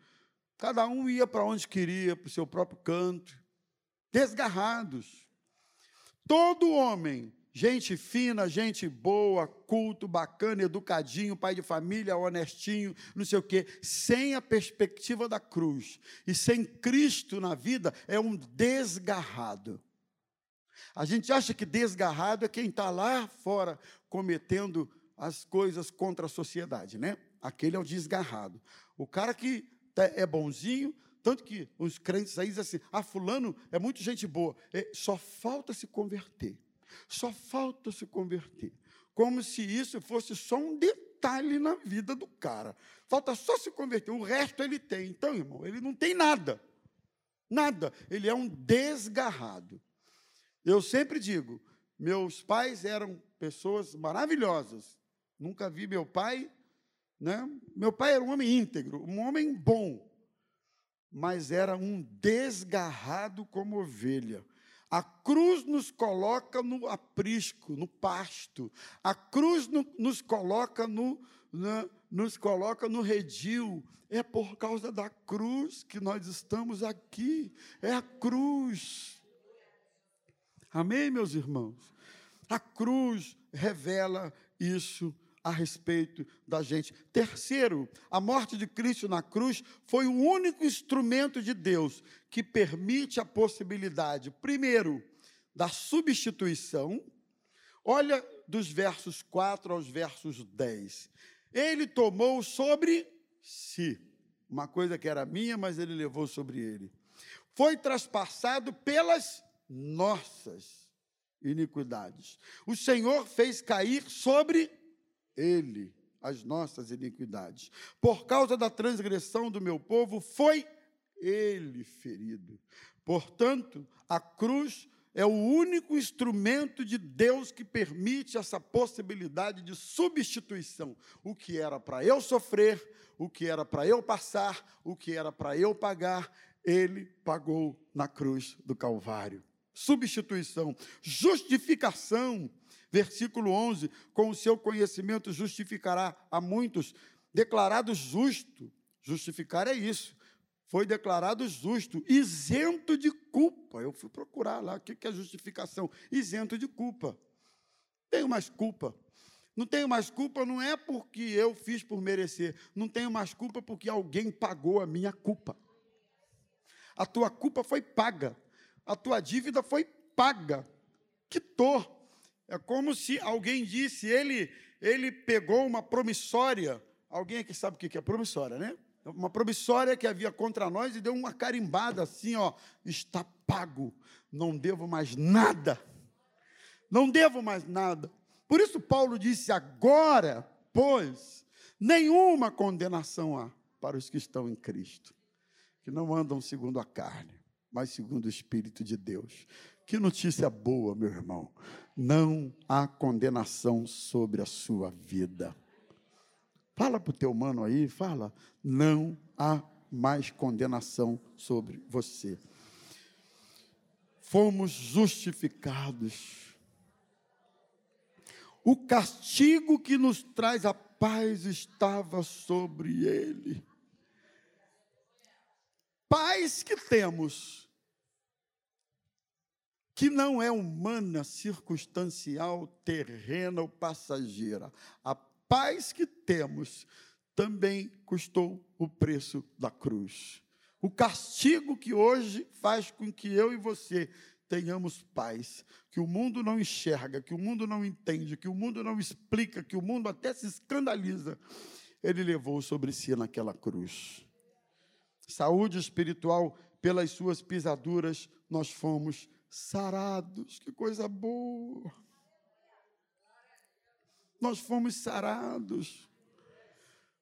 Cada 0.58 0.88
um 0.88 1.10
ia 1.10 1.26
para 1.26 1.44
onde 1.44 1.68
queria, 1.68 2.16
para 2.16 2.28
o 2.28 2.32
seu 2.32 2.46
próprio 2.46 2.78
canto. 2.78 3.36
Desgarrados. 4.12 5.28
Todo 6.28 6.72
homem 6.72 7.34
Gente 7.56 7.96
fina, 7.96 8.50
gente 8.50 8.90
boa, 8.90 9.48
culto, 9.48 10.08
bacana, 10.08 10.64
educadinho, 10.64 11.38
pai 11.38 11.54
de 11.54 11.62
família, 11.62 12.18
honestinho, 12.18 12.96
não 13.14 13.24
sei 13.24 13.38
o 13.38 13.44
quê, 13.44 13.68
sem 13.80 14.34
a 14.34 14.42
perspectiva 14.42 15.30
da 15.30 15.40
cruz 15.40 16.00
e 16.26 16.34
sem 16.34 16.66
Cristo 16.66 17.40
na 17.40 17.54
vida, 17.54 17.94
é 18.08 18.20
um 18.20 18.36
desgarrado. 18.36 19.80
A 20.96 21.06
gente 21.06 21.32
acha 21.32 21.54
que 21.54 21.64
desgarrado 21.64 22.44
é 22.44 22.48
quem 22.48 22.70
está 22.70 22.90
lá 22.90 23.28
fora 23.28 23.80
cometendo 24.10 24.90
as 25.16 25.46
coisas 25.46 25.92
contra 25.92 26.26
a 26.26 26.30
sociedade, 26.30 26.98
né? 26.98 27.18
Aquele 27.40 27.76
é 27.76 27.80
o 27.80 27.84
desgarrado. 27.84 28.60
O 28.98 29.06
cara 29.06 29.32
que 29.32 29.62
tá, 29.94 30.06
é 30.16 30.26
bonzinho, 30.26 30.92
tanto 31.22 31.44
que 31.44 31.70
os 31.78 32.00
crentes 32.00 32.40
aí 32.40 32.48
dizem 32.48 32.62
assim: 32.62 32.80
ah, 32.92 33.04
Fulano 33.04 33.56
é 33.72 33.78
muito 33.78 34.02
gente 34.02 34.26
boa, 34.26 34.56
é, 34.74 34.90
só 34.92 35.18
falta 35.18 35.72
se 35.72 35.86
converter. 35.86 36.58
Só 37.08 37.32
falta 37.32 37.92
se 37.92 38.06
converter. 38.06 38.74
Como 39.14 39.44
se 39.44 39.62
isso 39.62 40.02
fosse 40.02 40.36
só 40.36 40.58
um 40.58 40.78
detalhe 40.78 41.60
na 41.60 41.76
vida 41.76 42.16
do 42.16 42.28
cara. 42.28 42.76
Falta 43.08 43.36
só 43.36 43.58
se 43.58 43.72
converter, 43.72 44.12
o 44.12 44.24
resto 44.24 44.64
ele 44.64 44.80
tem. 44.80 45.10
Então, 45.10 45.36
irmão, 45.36 45.66
ele 45.66 45.80
não 45.80 45.94
tem 45.94 46.14
nada. 46.14 46.62
Nada. 47.50 47.94
Ele 48.10 48.28
é 48.28 48.34
um 48.34 48.48
desgarrado. 48.48 49.82
Eu 50.66 50.82
sempre 50.82 51.20
digo: 51.20 51.62
meus 51.98 52.42
pais 52.42 52.86
eram 52.86 53.22
pessoas 53.38 53.94
maravilhosas. 53.96 54.98
Nunca 55.40 55.70
vi 55.70 55.88
meu 55.88 56.06
pai. 56.06 56.50
Né? 57.20 57.48
Meu 57.76 57.92
pai 57.92 58.14
era 58.14 58.24
um 58.24 58.32
homem 58.32 58.58
íntegro, 58.58 59.02
um 59.02 59.20
homem 59.20 59.54
bom, 59.54 60.12
mas 61.10 61.52
era 61.52 61.78
um 61.78 62.02
desgarrado 62.02 63.46
como 63.46 63.80
ovelha. 63.80 64.44
A 64.94 65.02
cruz 65.02 65.66
nos 65.66 65.90
coloca 65.90 66.62
no 66.62 66.88
aprisco, 66.88 67.76
no 67.76 67.88
pasto. 67.88 68.72
A 69.04 69.16
cruz 69.16 69.68
no, 69.68 69.84
nos 69.98 70.22
coloca 70.22 70.88
no, 70.88 71.20
nos 72.12 72.38
coloca 72.38 72.88
no 72.88 73.02
redil. 73.02 73.84
É 74.08 74.22
por 74.22 74.56
causa 74.56 74.92
da 74.92 75.10
cruz 75.10 75.82
que 75.82 76.00
nós 76.00 76.28
estamos 76.28 76.84
aqui. 76.84 77.52
É 77.82 77.92
a 77.92 78.04
cruz. 78.04 79.20
Amém, 80.72 81.10
meus 81.10 81.34
irmãos? 81.34 81.92
A 82.48 82.60
cruz 82.60 83.36
revela 83.52 84.32
isso 84.60 85.12
a 85.44 85.52
respeito 85.52 86.26
da 86.48 86.62
gente. 86.62 86.94
Terceiro, 87.12 87.90
a 88.10 88.22
morte 88.22 88.56
de 88.56 88.66
Cristo 88.66 89.10
na 89.10 89.22
cruz 89.22 89.64
foi 89.86 90.08
o 90.08 90.14
único 90.14 90.64
instrumento 90.64 91.42
de 91.42 91.54
Deus 91.54 92.02
que 92.30 92.42
permite 92.42 93.20
a 93.20 93.26
possibilidade, 93.26 94.32
primeiro, 94.32 95.04
da 95.54 95.68
substituição. 95.68 97.04
Olha 97.84 98.26
dos 98.48 98.72
versos 98.72 99.22
4 99.22 99.74
aos 99.74 99.88
versos 99.88 100.44
10. 100.46 101.10
Ele 101.54 101.86
tomou 101.86 102.42
sobre 102.42 103.06
si 103.42 104.00
uma 104.50 104.68
coisa 104.68 104.98
que 104.98 105.10
era 105.10 105.26
minha, 105.26 105.58
mas 105.58 105.78
ele 105.78 105.94
levou 105.94 106.28
sobre 106.28 106.60
ele. 106.60 106.92
Foi 107.54 107.76
traspassado 107.76 108.72
pelas 108.72 109.44
nossas 109.68 110.88
iniquidades. 111.42 112.40
O 112.66 112.76
Senhor 112.76 113.28
fez 113.28 113.62
cair 113.62 114.04
sobre 114.10 114.72
ele 115.36 115.94
as 116.22 116.44
nossas 116.44 116.90
iniquidades. 116.90 117.70
Por 118.00 118.26
causa 118.26 118.56
da 118.56 118.70
transgressão 118.70 119.52
do 119.52 119.60
meu 119.60 119.78
povo, 119.78 120.22
foi 120.22 120.66
ele 121.18 121.84
ferido. 121.84 122.58
Portanto, 123.04 123.86
a 124.08 124.20
cruz 124.20 124.88
é 125.14 125.26
o 125.26 125.30
único 125.30 125.98
instrumento 125.98 126.84
de 126.84 126.98
Deus 126.98 127.52
que 127.52 127.64
permite 127.64 128.38
essa 128.38 128.60
possibilidade 128.60 129.62
de 129.62 129.76
substituição. 129.76 130.96
O 131.24 131.36
que 131.36 131.60
era 131.60 131.80
para 131.80 132.04
eu 132.04 132.20
sofrer, 132.20 132.82
o 133.18 133.30
que 133.30 133.46
era 133.46 133.64
para 133.64 133.86
eu 133.86 134.02
passar, 134.02 134.82
o 134.84 134.96
que 134.96 135.14
era 135.14 135.32
para 135.32 135.58
eu 135.58 135.76
pagar, 135.76 136.32
ele 136.64 137.06
pagou 137.24 137.78
na 137.94 138.08
cruz 138.08 138.58
do 138.66 138.76
Calvário. 138.76 139.44
Substituição, 139.74 140.76
justificação 141.02 142.50
Versículo 142.94 143.50
11: 143.50 143.90
Com 144.14 144.30
o 144.30 144.36
seu 144.36 144.56
conhecimento 144.56 145.34
justificará 145.34 146.16
a 146.30 146.40
muitos, 146.40 146.94
declarado 147.34 147.92
justo. 147.96 148.72
Justificar 149.02 149.68
é 149.68 149.74
isso. 149.74 150.16
Foi 150.68 150.86
declarado 150.86 151.48
justo, 151.50 152.04
isento 152.08 152.96
de 152.96 153.10
culpa. 153.12 153.80
Eu 153.80 153.92
fui 153.92 154.12
procurar 154.12 154.60
lá 154.60 154.76
o 154.76 154.80
que 154.80 155.08
é 155.08 155.12
justificação. 155.12 155.90
Isento 156.12 156.56
de 156.56 156.68
culpa. 156.68 157.18
Tenho 158.12 158.30
mais 158.30 158.48
culpa. 158.48 158.96
Não 159.56 159.66
tenho 159.66 159.90
mais 159.90 160.12
culpa, 160.12 160.46
não 160.46 160.62
é 160.62 160.78
porque 160.78 161.22
eu 161.22 161.56
fiz 161.56 161.84
por 161.84 162.00
merecer. 162.00 162.56
Não 162.76 162.88
tenho 162.88 163.10
mais 163.10 163.34
culpa 163.34 163.60
porque 163.60 163.90
alguém 163.90 164.32
pagou 164.32 164.80
a 164.80 164.86
minha 164.86 165.12
culpa. 165.12 165.58
A 166.96 167.08
tua 167.08 167.32
culpa 167.32 167.64
foi 167.64 167.82
paga. 167.82 168.38
A 168.86 168.96
tua 168.96 169.20
dívida 169.20 169.64
foi 169.64 169.84
paga. 169.84 170.68
Quitou. 171.28 171.93
É 172.48 172.58
como 172.58 172.94
se 172.94 173.20
alguém 173.20 173.64
disse, 173.64 174.08
ele, 174.08 174.52
ele 174.82 175.12
pegou 175.12 175.66
uma 175.66 175.82
promissória. 175.82 176.82
Alguém 177.10 177.40
aqui 177.40 177.54
sabe 177.54 177.76
o 177.76 177.90
que 177.90 177.98
é 177.98 178.02
promissória, 178.02 178.58
né? 178.58 178.78
Uma 179.06 179.30
promissória 179.30 179.98
que 179.98 180.08
havia 180.08 180.32
contra 180.32 180.70
nós 180.70 180.96
e 180.96 181.02
deu 181.02 181.14
uma 181.14 181.34
carimbada 181.34 182.04
assim, 182.04 182.36
ó, 182.36 182.54
está 182.86 183.24
pago, 183.46 183.94
não 184.32 184.58
devo 184.58 184.88
mais 184.88 185.16
nada. 185.16 185.80
Não 186.90 187.10
devo 187.10 187.42
mais 187.42 187.68
nada. 187.68 188.12
Por 188.48 188.62
isso 188.62 188.80
Paulo 188.80 189.18
disse: 189.18 189.52
agora, 189.52 190.48
pois, 190.72 191.46
nenhuma 191.80 192.52
condenação 192.52 193.38
há 193.38 193.52
para 193.80 193.98
os 193.98 194.10
que 194.10 194.18
estão 194.18 194.48
em 194.48 194.56
Cristo, 194.56 195.14
que 195.82 195.92
não 195.92 196.14
andam 196.14 196.40
segundo 196.40 196.80
a 196.80 196.86
carne, 196.86 197.34
mas 197.72 197.90
segundo 197.90 198.26
o 198.26 198.30
Espírito 198.30 198.84
de 198.84 198.96
Deus. 198.96 199.48
Que 199.86 199.98
notícia 200.00 200.50
boa, 200.50 200.96
meu 200.96 201.10
irmão. 201.10 201.52
Não 201.96 202.54
há 202.68 202.88
condenação 202.88 203.86
sobre 203.86 204.42
a 204.42 204.46
sua 204.46 204.92
vida. 204.92 205.56
Fala 206.76 207.00
para 207.00 207.12
o 207.12 207.18
teu 207.18 207.34
mano 207.34 207.64
aí, 207.64 207.88
fala. 207.88 208.34
Não 208.64 209.18
há 209.38 209.62
mais 209.92 210.32
condenação 210.32 211.20
sobre 211.38 211.84
você. 211.88 212.40
Fomos 214.22 214.72
justificados. 214.72 216.56
O 218.64 218.76
castigo 218.76 219.78
que 219.78 219.98
nos 219.98 220.24
traz 220.24 220.66
a 220.66 220.74
paz 220.74 221.46
estava 221.46 222.24
sobre 222.24 223.06
ele. 223.06 223.64
Paz 226.10 226.64
que 226.64 226.76
temos 226.76 227.70
que 229.96 230.10
não 230.10 230.42
é 230.42 230.52
humana, 230.52 231.24
circunstancial, 231.24 232.68
terrena 232.84 233.62
ou 233.62 233.70
passageira. 233.70 234.72
A 235.04 235.14
paz 235.14 235.92
que 235.92 236.06
temos 236.06 236.88
também 237.36 237.90
custou 238.06 238.64
o 238.78 238.88
preço 238.88 239.44
da 239.58 239.70
cruz. 239.70 240.42
O 240.82 240.90
castigo 240.90 241.78
que 241.78 241.94
hoje 241.94 242.48
faz 242.54 242.92
com 242.92 243.12
que 243.12 243.32
eu 243.32 243.54
e 243.54 243.58
você 243.58 244.10
tenhamos 244.50 245.02
paz, 245.16 245.66
que 245.90 246.00
o 246.00 246.06
mundo 246.06 246.44
não 246.44 246.60
enxerga, 246.60 247.22
que 247.22 247.34
o 247.34 247.38
mundo 247.38 247.66
não 247.66 247.84
entende, 247.86 248.38
que 248.38 248.48
o 248.48 248.54
mundo 248.54 248.84
não 248.84 249.00
explica, 249.00 249.64
que 249.64 249.76
o 249.76 249.82
mundo 249.82 250.10
até 250.10 250.34
se 250.34 250.46
escandaliza, 250.46 251.40
ele 252.04 252.24
levou 252.24 252.62
sobre 252.62 252.92
si 252.92 253.16
naquela 253.16 253.54
cruz. 253.54 254.26
Saúde 255.28 255.80
espiritual, 255.80 256.58
pelas 256.82 257.12
suas 257.12 257.42
pisaduras, 257.42 258.30
nós 258.50 258.70
fomos 258.70 259.30
sarados, 259.54 260.58
que 260.58 260.72
coisa 260.72 261.08
boa. 261.08 261.94
Nós 264.42 264.58
fomos 264.58 264.96
sarados, 264.96 266.10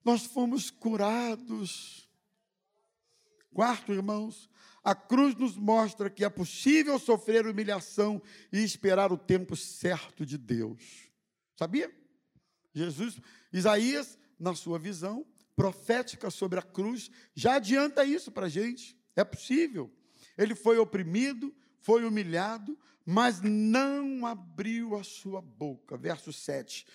nós 0.01 0.25
fomos 0.25 0.71
curados. 0.71 2.09
Quarto, 3.53 3.91
irmãos, 3.91 4.49
a 4.81 4.95
cruz 4.95 5.35
nos 5.35 5.57
mostra 5.57 6.09
que 6.09 6.23
é 6.23 6.29
possível 6.29 6.97
sofrer 6.97 7.45
humilhação 7.45 8.21
e 8.49 8.59
esperar 8.63 9.11
o 9.11 9.17
tempo 9.17 9.53
certo 9.57 10.25
de 10.25 10.37
Deus. 10.37 11.11
Sabia? 11.57 11.93
Jesus, 12.73 13.19
Isaías, 13.51 14.17
na 14.39 14.55
sua 14.55 14.79
visão 14.79 15.25
profética 15.53 16.31
sobre 16.31 16.59
a 16.59 16.63
cruz, 16.63 17.11
já 17.35 17.55
adianta 17.55 18.05
isso 18.05 18.31
para 18.31 18.45
a 18.45 18.49
gente. 18.49 18.97
É 19.17 19.23
possível. 19.25 19.91
Ele 20.37 20.55
foi 20.55 20.77
oprimido, 20.77 21.53
foi 21.81 22.05
humilhado, 22.05 22.77
mas 23.05 23.41
não 23.41 24.25
abriu 24.25 24.95
a 24.95 25.03
sua 25.03 25.41
boca. 25.41 25.97
Verso 25.97 26.31
7. 26.31 26.85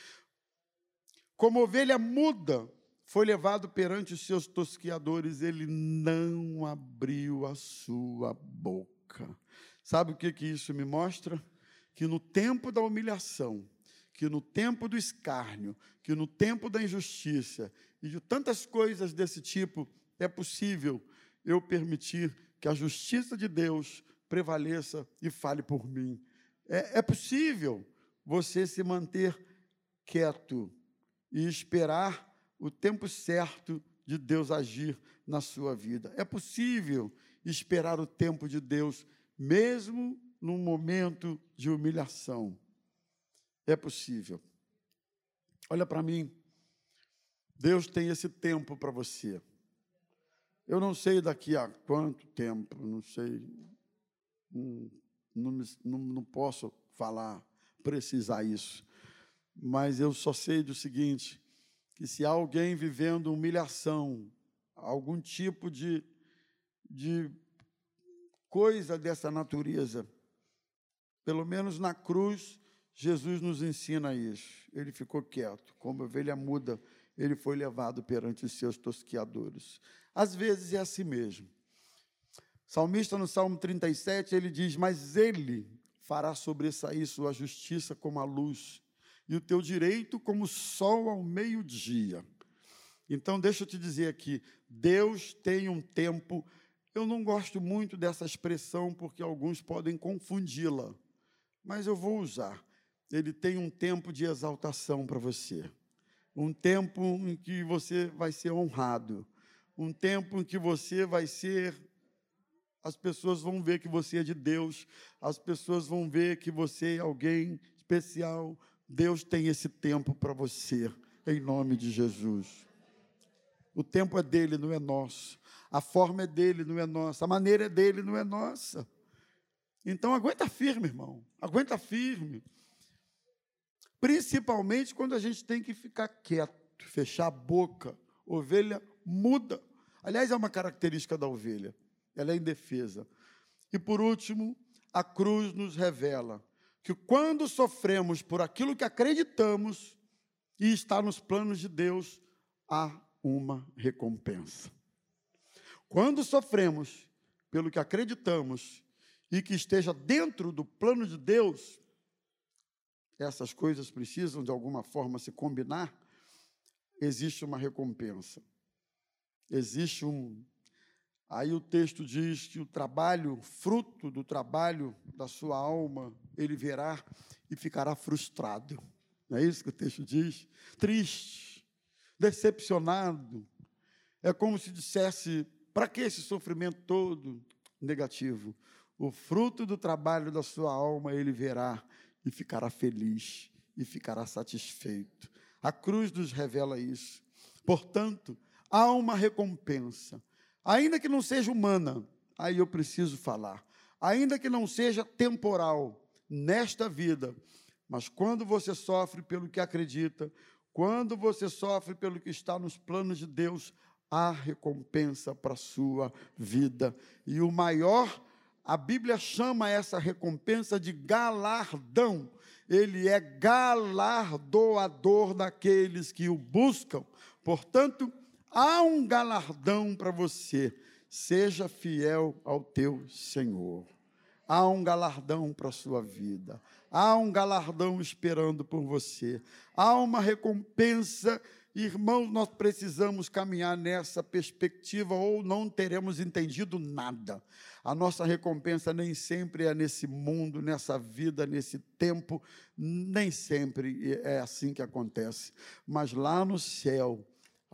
Como 1.37 1.61
ovelha 1.63 1.99
muda, 1.99 2.71
foi 3.05 3.27
levado 3.27 3.69
perante 3.69 4.15
os 4.15 4.27
seus 4.27 4.47
tosquiadores, 4.47 5.43
ele 5.43 5.67
não 5.67 6.65
abriu 6.65 7.47
a 7.47 7.55
sua 7.55 8.35
boca. 8.35 9.37
Sabe 9.83 10.13
o 10.13 10.17
que, 10.17 10.33
que 10.33 10.47
isso 10.47 10.73
me 10.75 10.85
mostra? 10.85 11.43
Que 11.95 12.07
no 12.07 12.19
tempo 12.19 12.73
da 12.73 12.81
humilhação, 12.81 13.69
que 14.13 14.29
no 14.29 14.41
tempo 14.41 14.89
do 14.89 14.97
escárnio, 14.97 15.77
que 16.03 16.15
no 16.15 16.27
tempo 16.27 16.71
da 16.71 16.83
injustiça 16.83 17.73
e 18.03 18.09
de 18.09 18.21
tantas 18.21 18.67
coisas 18.67 19.13
desse 19.13 19.41
tipo, 19.41 19.89
é 20.19 20.27
possível 20.27 21.03
eu 21.45 21.61
permitir 21.61 22.35
que 22.61 22.67
a 22.67 22.75
justiça 22.75 23.37
de 23.37 23.47
Deus 23.47 24.03
prevaleça 24.29 25.07
e 25.21 25.31
fale 25.31 25.63
por 25.63 25.87
mim. 25.87 26.21
É, 26.69 26.99
é 26.99 27.03
possível 27.03 27.87
você 28.25 28.67
se 28.67 28.83
manter 28.83 29.37
quieto 30.05 30.73
e 31.31 31.47
esperar 31.47 32.27
o 32.59 32.71
tempo 32.71 33.09
certo 33.09 33.83
de 34.07 34.17
Deus 34.17 34.51
agir 34.51 34.99
na 35.27 35.41
sua 35.41 35.75
vida. 35.75 36.13
É 36.17 36.25
possível 36.25 37.13
esperar 37.45 38.01
o 38.01 38.07
tempo 38.07 38.49
de 38.49 38.61
Deus, 38.61 39.07
mesmo 39.39 40.21
num 40.41 40.59
momento 40.59 41.41
de 41.57 41.71
humilhação. 41.71 42.59
É 43.67 43.77
possível. 43.77 44.41
Olha 45.69 45.85
para 45.85 46.03
mim. 46.03 46.31
Deus 47.59 47.87
tem 47.87 48.09
esse 48.09 48.29
tempo 48.29 48.77
para 48.77 48.91
você. 48.91 49.41
Eu 50.67 50.81
não 50.81 50.95
sei 50.95 51.21
daqui 51.21 51.57
a 51.57 51.69
quanto 51.69 52.27
tempo, 52.29 52.85
não 52.85 53.01
sei 53.01 53.43
não, 55.35 55.65
não, 55.85 55.99
não 55.99 56.25
posso 56.25 56.73
falar, 56.95 57.45
precisar 57.83 58.43
isso. 58.43 58.85
Mas 59.55 60.01
eu 60.01 60.13
só 60.13 60.33
sei 60.33 60.63
do 60.63 60.75
seguinte: 60.75 61.41
que 61.95 62.07
se 62.07 62.25
há 62.25 62.31
alguém 62.31 62.75
vivendo 62.75 63.33
humilhação, 63.33 64.31
algum 64.75 65.21
tipo 65.21 65.71
de, 65.71 66.05
de 66.89 67.31
coisa 68.51 68.99
dessa 68.99 69.31
natureza, 69.31 70.07
pelo 71.25 71.45
menos 71.45 71.79
na 71.79 71.95
cruz, 71.95 72.61
Jesus 72.95 73.41
nos 73.41 73.63
ensina 73.63 74.15
isso. 74.15 74.71
Ele 74.73 74.93
ficou 74.93 75.23
quieto, 75.23 75.75
como 75.79 76.05
ovelha 76.05 76.37
muda, 76.37 76.81
ele 77.17 77.35
foi 77.35 77.57
levado 77.57 78.03
perante 78.03 78.45
os 78.45 78.53
seus 78.53 78.77
tosquiadores. 78.77 79.81
Às 80.15 80.35
vezes 80.35 80.73
é 80.73 80.79
assim 80.79 81.05
mesmo. 81.05 81.49
Salmista 82.67 83.17
no 83.17 83.29
Salmo 83.29 83.57
37, 83.57 84.35
ele 84.35 84.51
diz: 84.51 84.77
Mas 84.77 85.17
ele 85.17 85.71
fará 86.03 86.35
sobressair 86.35 87.07
sua 87.07 87.33
justiça 87.33 87.95
como 87.95 88.19
a 88.19 88.25
luz, 88.25 88.83
e 89.29 89.37
o 89.37 89.41
teu 89.41 89.63
direito 89.63 90.19
como 90.19 90.45
o 90.45 90.49
sol 90.49 91.09
ao 91.09 91.23
meio-dia. 91.23 92.25
Então, 93.09 93.39
deixa 93.39 93.63
eu 93.63 93.67
te 93.67 93.79
dizer 93.79 94.09
aqui: 94.09 94.43
Deus 94.69 95.33
tem 95.33 95.69
um 95.69 95.81
tempo. 95.81 96.45
Eu 96.93 97.07
não 97.07 97.23
gosto 97.23 97.61
muito 97.61 97.97
dessa 97.97 98.25
expressão 98.25 98.93
porque 98.93 99.23
alguns 99.23 99.61
podem 99.61 99.97
confundi-la, 99.97 100.95
mas 101.63 101.87
eu 101.87 101.95
vou 101.95 102.19
usar. 102.21 102.65
Ele 103.13 103.33
tem 103.33 103.59
um 103.59 103.71
tempo 103.71 104.13
de 104.13 104.25
exaltação 104.25 105.07
para 105.07 105.19
você, 105.19 105.71
um 106.35 106.53
tempo 106.53 107.03
em 107.03 107.37
que 107.37 107.63
você 107.63 108.07
vai 108.09 108.33
ser 108.33 108.51
honrado, 108.51 109.25
um 109.79 109.93
tempo 109.93 110.41
em 110.41 110.45
que 110.45 110.59
você 110.59 111.07
vai 111.07 111.27
ser 111.27 111.75
as 112.87 112.97
pessoas 112.97 113.43
vão 113.43 113.61
ver 113.61 113.81
que 113.81 113.89
você 113.89 114.19
é 114.19 114.23
de 114.23 114.33
Deus, 114.33 114.87
as 115.21 115.37
pessoas 115.37 115.89
vão 115.89 116.09
ver 116.09 116.39
que 116.39 116.53
você 116.53 116.99
é 116.99 117.01
alguém 117.01 117.59
especial. 117.77 118.57
Deus 118.89 119.25
tem 119.25 119.49
esse 119.49 119.69
tempo 119.69 120.15
para 120.15 120.33
você, 120.33 120.89
em 121.27 121.41
nome 121.41 121.77
de 121.77 121.91
Jesus. 121.91 122.65
O 123.75 123.83
tempo 123.83 124.17
é 124.17 124.23
dele, 124.23 124.57
não 124.57 124.73
é 124.73 124.79
nosso. 124.79 125.37
A 125.69 125.81
forma 125.81 126.23
é 126.23 126.27
dele, 126.29 126.65
não 126.65 126.79
é 126.79 126.87
nossa. 126.87 127.25
A 127.25 127.29
maneira 127.29 127.65
é 127.65 127.69
dele, 127.69 128.05
não 128.05 128.17
é 128.17 128.23
nossa. 128.23 128.87
Então 129.85 130.15
aguenta 130.15 130.49
firme, 130.49 130.87
irmão. 130.87 131.27
Aguenta 131.41 131.77
firme. 131.77 132.41
Principalmente 134.01 134.95
quando 134.95 135.17
a 135.17 135.19
gente 135.19 135.45
tem 135.45 135.61
que 135.61 135.75
ficar 135.75 136.07
quieto, 136.07 136.55
fechar 136.85 137.27
a 137.27 137.33
boca. 137.33 137.99
Ovelha 138.25 138.81
muda. 139.05 139.61
Aliás, 140.05 140.31
é 140.31 140.37
uma 140.37 140.49
característica 140.49 141.19
da 141.19 141.27
ovelha 141.27 141.75
ela 142.17 142.33
é 142.33 142.37
indefesa. 142.37 143.07
E 143.73 143.79
por 143.79 144.01
último, 144.01 144.57
a 144.93 145.05
cruz 145.05 145.53
nos 145.53 145.77
revela 145.77 146.45
que 146.83 146.95
quando 146.95 147.47
sofremos 147.47 148.23
por 148.23 148.41
aquilo 148.41 148.75
que 148.75 148.85
acreditamos 148.85 149.97
e 150.59 150.73
está 150.73 151.03
nos 151.03 151.21
planos 151.21 151.59
de 151.59 151.69
Deus, 151.69 152.21
há 152.69 152.99
uma 153.23 153.71
recompensa. 153.77 154.71
Quando 155.89 156.25
sofremos 156.25 157.09
pelo 157.51 157.71
que 157.71 157.79
acreditamos 157.79 158.83
e 159.31 159.43
que 159.43 159.55
esteja 159.55 159.93
dentro 159.93 160.51
do 160.51 160.65
plano 160.65 161.07
de 161.07 161.19
Deus, 161.19 161.81
essas 163.19 163.53
coisas 163.53 163.91
precisam 163.91 164.43
de 164.43 164.51
alguma 164.51 164.83
forma 164.83 165.19
se 165.19 165.33
combinar, 165.33 165.93
existe 167.01 167.45
uma 167.45 167.59
recompensa. 167.59 168.43
Existe 169.51 170.05
um. 170.05 170.45
Aí 171.29 171.53
o 171.53 171.61
texto 171.61 172.05
diz 172.05 172.47
que 172.47 172.61
o 172.61 172.67
trabalho, 172.67 173.39
fruto 173.43 174.11
do 174.11 174.23
trabalho 174.23 174.95
da 175.17 175.27
sua 175.27 175.57
alma, 175.57 176.15
ele 176.37 176.55
verá 176.55 177.03
e 177.51 177.57
ficará 177.57 177.97
frustrado. 177.97 178.79
Não 179.29 179.39
é 179.39 179.45
isso 179.45 179.63
que 179.63 179.71
o 179.71 179.73
texto 179.73 180.05
diz? 180.05 180.47
Triste, 180.79 181.67
decepcionado. 182.19 183.47
É 184.23 184.33
como 184.33 184.59
se 184.59 184.71
dissesse: 184.71 185.47
para 185.75 185.89
que 185.89 186.01
esse 186.01 186.23
sofrimento 186.23 186.81
todo 186.83 187.45
negativo? 187.81 188.55
O 188.99 189.11
fruto 189.11 189.67
do 189.67 189.77
trabalho 189.77 190.31
da 190.31 190.43
sua 190.43 190.73
alma 190.73 191.13
ele 191.13 191.33
verá 191.33 191.83
e 192.25 192.31
ficará 192.31 192.71
feliz 192.71 193.51
e 193.77 193.85
ficará 193.85 194.25
satisfeito. 194.27 195.31
A 195.63 195.71
cruz 195.71 196.11
nos 196.13 196.33
revela 196.33 196.79
isso. 196.79 197.23
Portanto, 197.65 198.37
há 198.71 198.91
uma 198.93 199.15
recompensa, 199.15 200.23
ainda 200.67 200.99
que 200.99 201.09
não 201.09 201.23
seja 201.23 201.53
humana, 201.53 202.05
aí 202.37 202.59
eu 202.59 202.67
preciso 202.67 203.17
falar, 203.17 203.65
ainda 204.01 204.37
que 204.39 204.51
não 204.51 204.67
seja 204.67 205.05
temporal 205.05 206.03
nesta 206.29 206.89
vida, 206.89 207.37
mas 207.89 208.09
quando 208.09 208.45
você 208.45 208.75
sofre 208.75 209.23
pelo 209.23 209.49
que 209.49 209.61
acredita, 209.61 210.33
quando 210.73 211.17
você 211.17 211.49
sofre 211.49 211.95
pelo 211.95 212.19
que 212.19 212.31
está 212.31 212.59
nos 212.59 212.77
planos 212.77 213.19
de 213.19 213.27
Deus, 213.27 213.73
há 214.11 214.33
recompensa 214.33 215.33
para 215.35 215.53
a 215.53 215.57
sua 215.57 216.13
vida. 216.37 216.95
E 217.25 217.41
o 217.41 217.51
maior, 217.51 218.23
a 218.65 218.77
Bíblia 218.77 219.19
chama 219.19 219.71
essa 219.71 219.99
recompensa 219.99 220.79
de 220.79 220.93
galardão. 220.93 222.31
Ele 222.69 223.09
é 223.09 223.19
galardoador 223.21 225.33
daqueles 225.33 226.13
que 226.13 226.29
o 226.29 226.37
buscam. 226.37 227.07
Portanto, 227.43 228.13
há 228.57 228.83
um 228.83 229.07
galardão 229.07 229.95
para 229.95 230.11
você. 230.11 230.75
Seja 231.11 231.69
fiel 231.69 232.35
ao 232.43 232.65
teu 232.65 233.07
Senhor. 233.07 233.87
Há 234.49 234.67
um 234.67 234.83
galardão 234.83 235.53
para 235.53 235.69
a 235.69 235.73
sua 235.73 236.03
vida. 236.03 236.61
Há 236.91 237.17
um 237.17 237.31
galardão 237.31 238.01
esperando 238.01 238.65
por 238.65 238.81
você. 238.81 239.43
Há 239.77 239.95
uma 239.97 240.21
recompensa. 240.21 241.41
Irmãos, 241.75 242.31
nós 242.31 242.49
precisamos 242.49 243.29
caminhar 243.29 243.77
nessa 243.77 244.23
perspectiva 244.23 245.15
ou 245.15 245.43
não 245.43 245.69
teremos 245.69 246.19
entendido 246.19 246.79
nada. 246.79 247.43
A 247.85 247.95
nossa 247.95 248.25
recompensa 248.25 248.95
nem 248.95 249.13
sempre 249.13 249.67
é 249.67 249.75
nesse 249.75 250.07
mundo, 250.07 250.63
nessa 250.63 250.99
vida, 250.99 251.47
nesse 251.47 251.79
tempo, 251.99 252.43
nem 252.75 253.31
sempre 253.31 254.19
é 254.25 254.39
assim 254.39 254.73
que 254.73 254.81
acontece. 254.81 255.53
Mas 255.87 256.15
lá 256.15 256.43
no 256.43 256.59
céu 256.59 257.23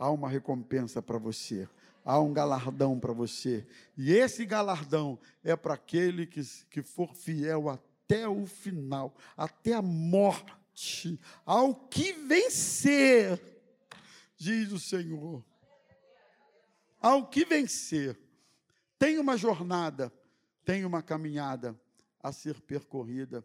há 0.03 0.11
uma 0.11 0.29
recompensa 0.29 1.01
para 1.01 1.17
você 1.17 1.67
há 2.05 2.19
um 2.19 2.33
galardão 2.33 2.99
para 2.99 3.13
você. 3.13 3.65
E 3.97 4.11
esse 4.13 4.45
galardão 4.45 5.17
é 5.43 5.55
para 5.55 5.75
aquele 5.75 6.25
que, 6.25 6.41
que 6.69 6.81
for 6.81 7.15
fiel 7.15 7.69
até 7.69 8.27
o 8.27 8.45
final, 8.45 9.15
até 9.37 9.73
a 9.73 9.81
morte, 9.81 11.19
ao 11.45 11.73
que 11.73 12.13
vencer, 12.13 13.41
diz 14.35 14.71
o 14.71 14.79
Senhor. 14.79 15.43
Ao 17.01 17.27
que 17.27 17.45
vencer. 17.45 18.17
Tem 18.97 19.17
uma 19.19 19.37
jornada, 19.37 20.11
tem 20.63 20.85
uma 20.85 21.01
caminhada 21.01 21.77
a 22.21 22.31
ser 22.31 22.61
percorrida. 22.61 23.43